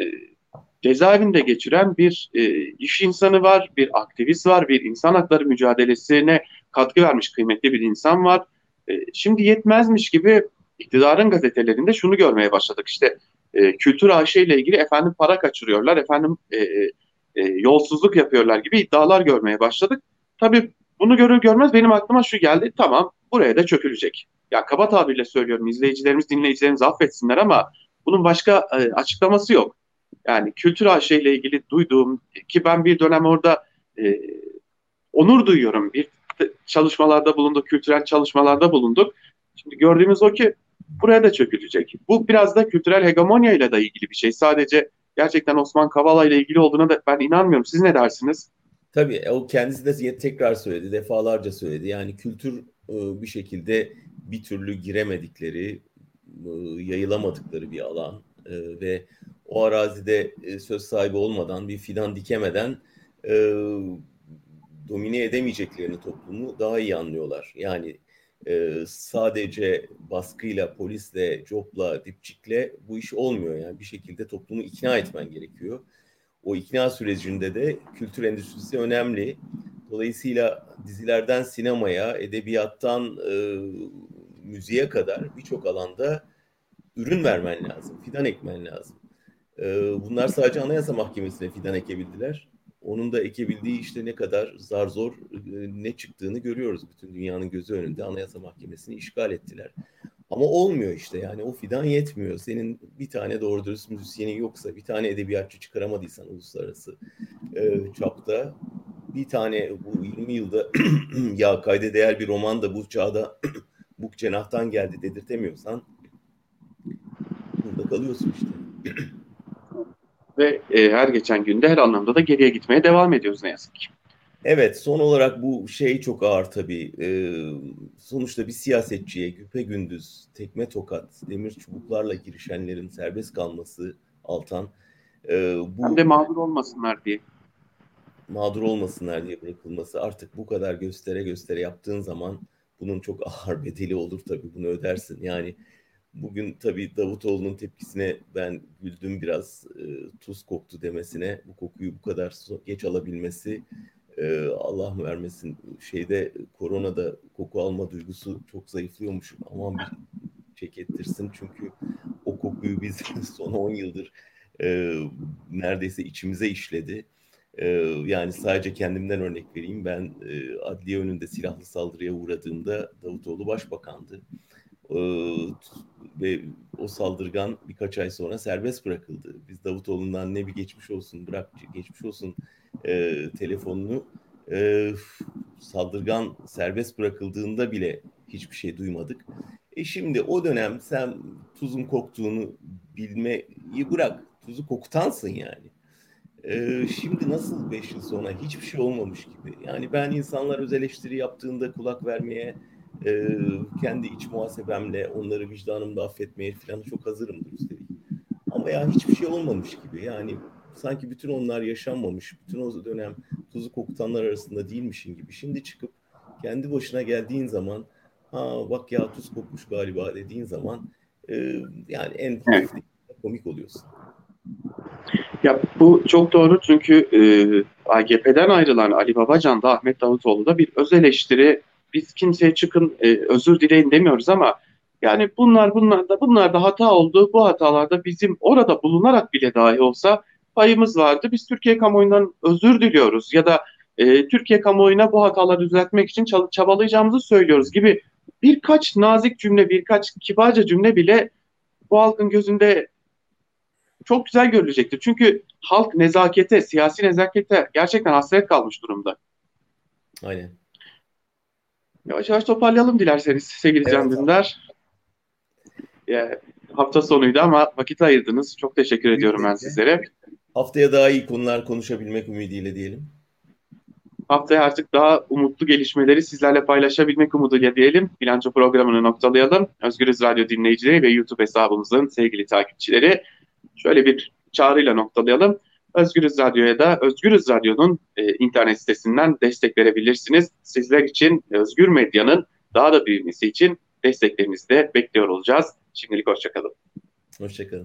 cezaevinde 0.82 1.40
geçiren 1.40 1.96
bir 1.96 2.30
e, 2.34 2.50
iş 2.64 3.02
insanı 3.02 3.42
var, 3.42 3.70
bir 3.76 4.00
aktivist 4.00 4.46
var, 4.46 4.68
bir 4.68 4.80
insan 4.84 5.14
hakları 5.14 5.44
mücadelesine 5.44 6.44
katkı 6.70 7.02
vermiş 7.02 7.32
kıymetli 7.32 7.72
bir 7.72 7.80
insan 7.80 8.24
var. 8.24 8.44
E, 8.88 8.92
şimdi 9.12 9.42
yetmezmiş 9.42 10.10
gibi 10.10 10.42
iktidarın 10.82 11.30
gazetelerinde 11.30 11.92
şunu 11.92 12.16
görmeye 12.16 12.52
başladık. 12.52 12.88
İşte 12.88 13.18
e, 13.54 13.76
kültür 13.76 14.08
AŞ 14.08 14.36
ile 14.36 14.56
ilgili 14.58 14.76
efendim 14.76 15.14
para 15.18 15.38
kaçırıyorlar, 15.38 15.96
efendim 15.96 16.36
e, 16.50 16.58
e, 17.36 17.42
yolsuzluk 17.44 18.16
yapıyorlar 18.16 18.58
gibi 18.58 18.80
iddialar 18.80 19.20
görmeye 19.20 19.60
başladık. 19.60 20.02
Tabii 20.40 20.70
bunu 20.98 21.16
görür 21.16 21.40
görmez 21.40 21.72
benim 21.72 21.92
aklıma 21.92 22.22
şu 22.22 22.36
geldi. 22.36 22.72
Tamam 22.76 23.10
buraya 23.32 23.56
da 23.56 23.66
çökülecek. 23.66 24.26
Ya 24.50 24.66
kaba 24.66 24.88
tabirle 24.88 25.24
söylüyorum 25.24 25.66
izleyicilerimiz 25.66 26.30
dinleyicilerimiz 26.30 26.82
affetsinler 26.82 27.36
ama 27.36 27.72
bunun 28.06 28.24
başka 28.24 28.66
e, 28.72 28.76
açıklaması 28.76 29.52
yok. 29.52 29.76
Yani 30.26 30.52
kültür 30.52 30.86
AŞ 30.86 31.10
ile 31.10 31.34
ilgili 31.34 31.62
duyduğum 31.68 32.20
ki 32.48 32.64
ben 32.64 32.84
bir 32.84 32.98
dönem 32.98 33.26
orada 33.26 33.64
e, 33.98 34.20
onur 35.12 35.46
duyuyorum. 35.46 35.92
Bir 35.92 36.08
çalışmalarda 36.66 37.36
bulunduk, 37.36 37.66
kültürel 37.66 38.04
çalışmalarda 38.04 38.72
bulunduk. 38.72 39.14
Şimdi 39.56 39.76
gördüğümüz 39.76 40.22
o 40.22 40.32
ki 40.32 40.54
buraya 41.02 41.22
da 41.22 41.32
çökülecek. 41.32 41.94
Bu 42.08 42.28
biraz 42.28 42.56
da 42.56 42.68
kültürel 42.68 43.04
hegemonya 43.04 43.52
ile 43.52 43.72
de 43.72 43.78
ilgili 43.78 44.10
bir 44.10 44.16
şey. 44.16 44.32
Sadece 44.32 44.90
gerçekten 45.16 45.56
Osman 45.56 45.88
Kavala 45.88 46.24
ile 46.24 46.36
ilgili 46.36 46.60
olduğuna 46.60 46.88
da 46.88 47.02
ben 47.06 47.20
inanmıyorum. 47.20 47.64
Siz 47.64 47.80
ne 47.80 47.94
dersiniz? 47.94 48.50
Tabii 48.92 49.22
o 49.30 49.46
kendisi 49.46 49.84
de 49.84 50.18
tekrar 50.18 50.54
söyledi, 50.54 50.92
defalarca 50.92 51.52
söyledi. 51.52 51.88
Yani 51.88 52.16
kültür 52.16 52.58
e, 52.88 53.22
bir 53.22 53.26
şekilde 53.26 53.92
bir 54.06 54.42
türlü 54.42 54.74
giremedikleri, 54.74 55.82
e, 56.44 56.50
yayılamadıkları 56.82 57.72
bir 57.72 57.80
alan 57.80 58.22
e, 58.46 58.80
ve 58.80 59.06
o 59.46 59.64
arazide 59.64 60.34
söz 60.60 60.82
sahibi 60.82 61.16
olmadan, 61.16 61.68
bir 61.68 61.78
fidan 61.78 62.16
dikemeden 62.16 62.76
domine 64.88 65.22
edemeyeceklerini 65.22 66.00
toplumu 66.00 66.58
daha 66.58 66.78
iyi 66.78 66.96
anlıyorlar. 66.96 67.52
Yani 67.56 67.98
e, 68.46 68.84
sadece 68.86 69.86
baskıyla, 70.10 70.74
polisle, 70.74 71.44
copla, 71.44 72.04
dipçikle 72.04 72.72
bu 72.88 72.98
iş 72.98 73.14
olmuyor. 73.14 73.54
Yani 73.54 73.78
bir 73.78 73.84
şekilde 73.84 74.26
toplumu 74.26 74.62
ikna 74.62 74.98
etmen 74.98 75.30
gerekiyor. 75.30 75.80
O 76.42 76.56
ikna 76.56 76.90
sürecinde 76.90 77.54
de 77.54 77.78
kültür 77.94 78.22
endüstrisi 78.22 78.78
önemli. 78.78 79.36
Dolayısıyla 79.90 80.66
dizilerden 80.86 81.42
sinemaya, 81.42 82.16
edebiyattan 82.18 83.18
e, 83.30 83.56
müziğe 84.44 84.88
kadar 84.88 85.36
birçok 85.36 85.66
alanda 85.66 86.24
ürün 86.96 87.24
vermen 87.24 87.68
lazım, 87.68 88.02
fidan 88.02 88.24
ekmen 88.24 88.66
lazım. 88.66 88.96
E, 89.58 89.64
bunlar 90.00 90.28
sadece 90.28 90.60
Anayasa 90.60 90.92
Mahkemesi'ne 90.92 91.50
fidan 91.50 91.74
ekebildiler 91.74 92.51
onun 92.84 93.12
da 93.12 93.20
ekebildiği 93.20 93.80
işte 93.80 94.04
ne 94.04 94.14
kadar 94.14 94.54
zar 94.58 94.88
zor 94.88 95.14
ne 95.72 95.96
çıktığını 95.96 96.38
görüyoruz. 96.38 96.82
Bütün 96.90 97.14
dünyanın 97.14 97.50
gözü 97.50 97.74
önünde 97.74 98.04
Anayasa 98.04 98.38
Mahkemesi'ni 98.38 98.94
işgal 98.94 99.32
ettiler. 99.32 99.70
Ama 100.30 100.44
olmuyor 100.44 100.92
işte 100.92 101.18
yani 101.18 101.42
o 101.42 101.52
fidan 101.52 101.84
yetmiyor. 101.84 102.38
Senin 102.38 102.80
bir 102.98 103.10
tane 103.10 103.40
doğru 103.40 103.64
dürüst 103.64 103.90
müzisyenin 103.90 104.36
yoksa, 104.36 104.76
bir 104.76 104.84
tane 104.84 105.08
edebiyatçı 105.08 105.60
çıkaramadıysan 105.60 106.28
uluslararası 106.28 106.96
e, 107.56 107.80
çapta, 107.98 108.54
bir 109.14 109.28
tane 109.28 109.70
bu 109.84 110.04
20 110.04 110.32
yılda 110.32 110.68
ya 111.36 111.60
kayda 111.60 111.94
değer 111.94 112.20
bir 112.20 112.28
roman 112.28 112.62
da 112.62 112.74
bu 112.74 112.88
çağda 112.88 113.40
bu 113.98 114.10
cenahtan 114.16 114.70
geldi 114.70 114.96
dedirtemiyorsan 115.02 115.82
burada 117.64 117.88
kalıyorsun 117.88 118.34
işte. 118.36 118.46
ve 120.38 120.62
e, 120.70 120.90
her 120.90 121.08
geçen 121.08 121.44
günde 121.44 121.68
her 121.68 121.78
anlamda 121.78 122.14
da 122.14 122.20
geriye 122.20 122.48
gitmeye 122.48 122.84
devam 122.84 123.12
ediyoruz 123.12 123.42
ne 123.42 123.48
yazık 123.48 123.74
ki. 123.74 123.86
Evet 124.44 124.80
son 124.80 124.98
olarak 124.98 125.42
bu 125.42 125.68
şey 125.68 126.00
çok 126.00 126.22
ağır 126.22 126.44
tabii. 126.44 126.92
Ee, 127.00 127.32
sonuçta 127.98 128.46
bir 128.46 128.52
siyasetçiye 128.52 129.30
güpe 129.30 129.62
gündüz 129.62 130.28
tekme 130.34 130.68
tokat, 130.68 131.08
demir 131.30 131.50
çubuklarla 131.50 132.14
girişenlerin 132.14 132.88
serbest 132.88 133.34
kalması 133.34 133.96
Altan. 134.24 134.68
E, 135.28 135.56
bu 135.58 135.84
Hem 135.84 135.96
de 135.96 136.04
mağdur 136.04 136.36
olmasınlar 136.36 137.04
diye. 137.04 137.20
Mağdur 138.28 138.62
olmasınlar 138.62 139.26
diye 139.26 139.42
bırakılması 139.42 140.02
artık 140.02 140.36
bu 140.36 140.46
kadar 140.46 140.74
göstere 140.74 141.22
göstere 141.22 141.60
yaptığın 141.60 142.00
zaman 142.00 142.40
bunun 142.80 143.00
çok 143.00 143.20
ağır 143.26 143.64
bedeli 143.64 143.94
olur 143.94 144.20
tabii 144.28 144.54
bunu 144.54 144.66
ödersin. 144.66 145.22
Yani 145.22 145.56
Bugün 146.14 146.56
tabii 146.60 146.96
Davutoğlu'nun 146.96 147.56
tepkisine 147.56 148.16
ben 148.34 148.62
güldüm 148.82 149.22
biraz. 149.22 149.66
E, 149.76 149.84
tuz 150.20 150.42
koktu 150.42 150.82
demesine. 150.82 151.40
Bu 151.46 151.56
kokuyu 151.56 151.94
bu 151.94 152.02
kadar 152.02 152.34
geç 152.66 152.84
alabilmesi 152.84 153.62
e, 154.16 154.46
Allah 154.46 155.04
vermesin. 155.04 155.56
Şeyde 155.80 156.32
koronada 156.52 157.16
koku 157.36 157.62
alma 157.62 157.90
duygusu 157.90 158.40
çok 158.52 158.70
zayıflıyormuş. 158.70 159.34
Aman 159.50 159.76
bir 159.78 159.86
çek 160.56 160.78
ettirsin. 160.78 161.30
Çünkü 161.34 161.72
o 162.24 162.38
kokuyu 162.38 162.80
biz 162.80 162.96
son 163.36 163.52
10 163.52 163.70
yıldır 163.70 164.12
e, 164.62 164.94
neredeyse 165.50 166.02
içimize 166.02 166.48
işledi. 166.48 167.06
Ee, 167.58 167.66
yani 168.06 168.32
sadece 168.32 168.74
kendimden 168.74 169.20
örnek 169.20 169.46
vereyim. 169.56 169.84
Ben 169.84 170.14
e, 170.28 170.58
adliye 170.58 170.98
önünde 170.98 171.26
silahlı 171.26 171.64
saldırıya 171.64 172.12
uğradığımda 172.12 172.92
Davutoğlu 173.02 173.46
başbakandı. 173.46 174.22
Ee, 174.90 175.36
ve 176.20 176.40
o 176.78 176.88
saldırgan 176.88 177.58
birkaç 177.68 177.98
ay 177.98 178.10
sonra 178.10 178.38
serbest 178.38 178.86
bırakıldı. 178.86 179.36
Biz 179.48 179.64
Davutoğlu'ndan 179.64 180.34
ne 180.34 180.46
bir 180.46 180.54
geçmiş 180.54 180.90
olsun 180.90 181.26
bırak 181.26 181.50
geçmiş 181.74 182.04
olsun 182.04 182.34
e, 182.84 183.24
telefonunu 183.38 184.04
e, 184.50 184.90
saldırgan 185.58 186.36
serbest 186.46 186.98
bırakıldığında 186.98 187.72
bile 187.72 188.02
hiçbir 188.28 188.56
şey 188.56 188.76
duymadık. 188.76 189.24
E 189.76 189.84
şimdi 189.84 190.22
o 190.22 190.44
dönem 190.44 190.80
sen 190.80 191.14
tuzun 191.60 191.84
koktuğunu 191.84 192.52
bilmeyi 192.96 193.90
bırak. 193.90 194.22
Tuzu 194.46 194.66
kokutansın 194.66 195.28
yani. 195.28 195.70
E, 196.44 196.86
şimdi 196.88 197.30
nasıl 197.30 197.70
beş 197.70 197.92
yıl 197.92 198.00
sonra 198.00 198.30
hiçbir 198.42 198.66
şey 198.66 198.80
olmamış 198.80 199.24
gibi. 199.24 199.56
Yani 199.66 199.92
ben 199.92 200.10
insanlar 200.10 200.58
öz 200.58 200.72
eleştiri 200.72 201.16
yaptığında 201.16 201.72
kulak 201.72 202.06
vermeye, 202.06 202.54
e, 203.06 203.28
kendi 203.80 204.06
iç 204.06 204.26
muhasebemle 204.26 205.08
onları 205.08 205.50
vicdanımda 205.50 206.04
affetmeye 206.04 206.52
falan 206.52 206.82
çok 206.82 207.06
hazırımdır 207.06 207.52
üstelik. 207.52 207.82
Ama 208.50 208.70
ya 208.70 208.88
hiçbir 208.88 209.14
şey 209.14 209.26
olmamış 209.26 209.70
gibi. 209.70 210.04
Yani 210.04 210.36
sanki 210.74 211.10
bütün 211.10 211.28
onlar 211.28 211.62
yaşanmamış, 211.62 212.34
bütün 212.40 212.60
o 212.60 212.84
dönem 212.84 213.14
tuzu 213.52 213.72
kokutanlar 213.72 214.24
arasında 214.24 214.68
değilmişin 214.68 215.16
gibi. 215.16 215.32
Şimdi 215.32 215.64
çıkıp 215.64 215.90
kendi 216.42 216.72
başına 216.72 217.02
geldiğin 217.02 217.46
zaman 217.46 217.84
ha 218.30 218.70
bak 218.70 218.92
ya 218.92 219.12
tuz 219.12 219.34
kokmuş 219.34 219.68
galiba 219.68 220.14
dediğin 220.14 220.44
zaman 220.44 220.90
e, 221.28 221.34
yani 221.88 222.14
en 222.14 222.42
evet. 222.52 222.70
komik 223.22 223.46
oluyorsun. 223.46 223.82
Ya 225.42 225.60
bu 225.80 226.02
çok 226.06 226.32
doğru 226.32 226.60
çünkü 226.60 226.94
e, 227.12 227.20
AGP'den 227.90 228.48
ayrılan 228.48 228.90
Ali 228.90 229.14
Babacan 229.14 229.62
da 229.62 229.78
Ahmet 229.78 230.00
Davutoğlu 230.00 230.46
da 230.46 230.58
bir 230.58 230.68
öz 230.76 230.92
eleştiri 230.92 231.62
biz 231.94 232.12
kimseye 232.12 232.54
çıkın 232.54 232.96
e, 233.00 233.16
özür 233.28 233.60
dileyin 233.60 233.90
demiyoruz 233.90 234.28
ama 234.28 234.54
yani 235.02 235.30
bunlar 235.36 235.74
bunlar 235.74 236.08
da 236.08 236.20
bunlar 236.20 236.52
da 236.52 236.62
hata 236.62 236.92
oldu. 236.92 237.30
Bu 237.32 237.44
hatalarda 237.44 238.04
bizim 238.04 238.36
orada 238.40 238.82
bulunarak 238.82 239.32
bile 239.32 239.54
dahi 239.54 239.80
olsa 239.80 240.22
payımız 240.54 240.96
vardı. 240.96 241.28
Biz 241.32 241.46
Türkiye 241.46 241.78
kamuoyundan 241.78 242.34
özür 242.42 242.80
diliyoruz 242.80 243.34
ya 243.34 243.46
da 243.46 243.64
e, 243.98 244.28
Türkiye 244.28 244.60
kamuoyuna 244.60 245.12
bu 245.12 245.22
hataları 245.22 245.60
düzeltmek 245.60 246.10
için 246.10 246.24
çabalayacağımızı 246.50 247.20
söylüyoruz 247.20 247.72
gibi 247.72 248.02
birkaç 248.42 248.96
nazik 248.96 249.38
cümle, 249.38 249.68
birkaç 249.68 250.10
kibarca 250.20 250.66
cümle 250.66 250.96
bile 250.96 251.30
bu 251.90 251.98
halkın 251.98 252.30
gözünde 252.30 252.88
çok 254.04 254.26
güzel 254.26 254.50
görülecektir. 254.50 254.98
Çünkü 255.02 255.42
halk 255.60 255.94
nezakete, 255.94 256.62
siyasi 256.62 257.04
nezakete 257.04 257.68
gerçekten 257.74 258.12
hasret 258.12 258.48
kalmış 258.48 258.82
durumda. 258.82 259.16
Aynen. 260.24 260.61
Yavaş 262.06 262.28
yavaş 262.28 262.44
toparlayalım 262.44 262.98
dilerseniz 262.98 263.44
sevgili 263.44 263.82
evet, 263.82 263.92
Can 263.92 264.10
Dündar. 264.10 264.58
Ya, 266.08 266.40
hafta 266.72 267.02
sonuydu 267.02 267.40
ama 267.40 267.72
vakit 267.76 268.02
ayırdınız. 268.02 268.56
Çok 268.56 268.76
teşekkür 268.76 269.08
Büyük 269.08 269.18
ediyorum 269.18 269.44
ben 269.44 269.54
sizlere. 269.54 270.02
Haftaya 270.54 270.92
daha 270.92 271.10
iyi 271.10 271.26
konular 271.26 271.64
konuşabilmek 271.64 272.28
ümidiyle 272.28 272.74
diyelim. 272.74 273.06
Haftaya 274.28 274.62
artık 274.62 274.94
daha 274.94 275.24
umutlu 275.28 275.66
gelişmeleri 275.66 276.22
sizlerle 276.22 276.64
paylaşabilmek 276.64 277.34
umuduyla 277.34 277.76
diyelim. 277.76 278.10
Bilanço 278.20 278.52
programını 278.52 279.02
noktalayalım. 279.02 279.68
Özgürüz 279.82 280.22
Radyo 280.22 280.48
dinleyicileri 280.48 281.02
ve 281.02 281.08
YouTube 281.08 281.42
hesabımızın 281.42 282.06
sevgili 282.06 282.46
takipçileri. 282.46 283.22
Şöyle 283.76 284.06
bir 284.06 284.32
çağrıyla 284.52 284.94
noktalayalım. 284.94 285.58
Özgürüz 285.94 286.38
Radyo'ya 286.38 286.78
da 286.78 286.98
Özgürüz 287.02 287.48
Radyo'nun 287.48 287.98
e, 288.16 288.34
internet 288.34 288.80
sitesinden 288.80 289.36
destek 289.42 289.78
verebilirsiniz. 289.78 290.50
Sizler 290.62 291.02
için 291.02 291.44
Özgür 291.50 291.88
Medya'nın 291.88 292.46
daha 292.74 292.92
da 292.92 293.06
büyümesi 293.06 293.46
için 293.46 293.78
desteklerinizi 294.04 294.68
de 294.68 294.90
bekliyor 294.94 295.28
olacağız. 295.28 295.66
Şimdilik 295.94 296.26
hoşçakalın. 296.26 296.74
Hoşçakalın. 297.38 297.80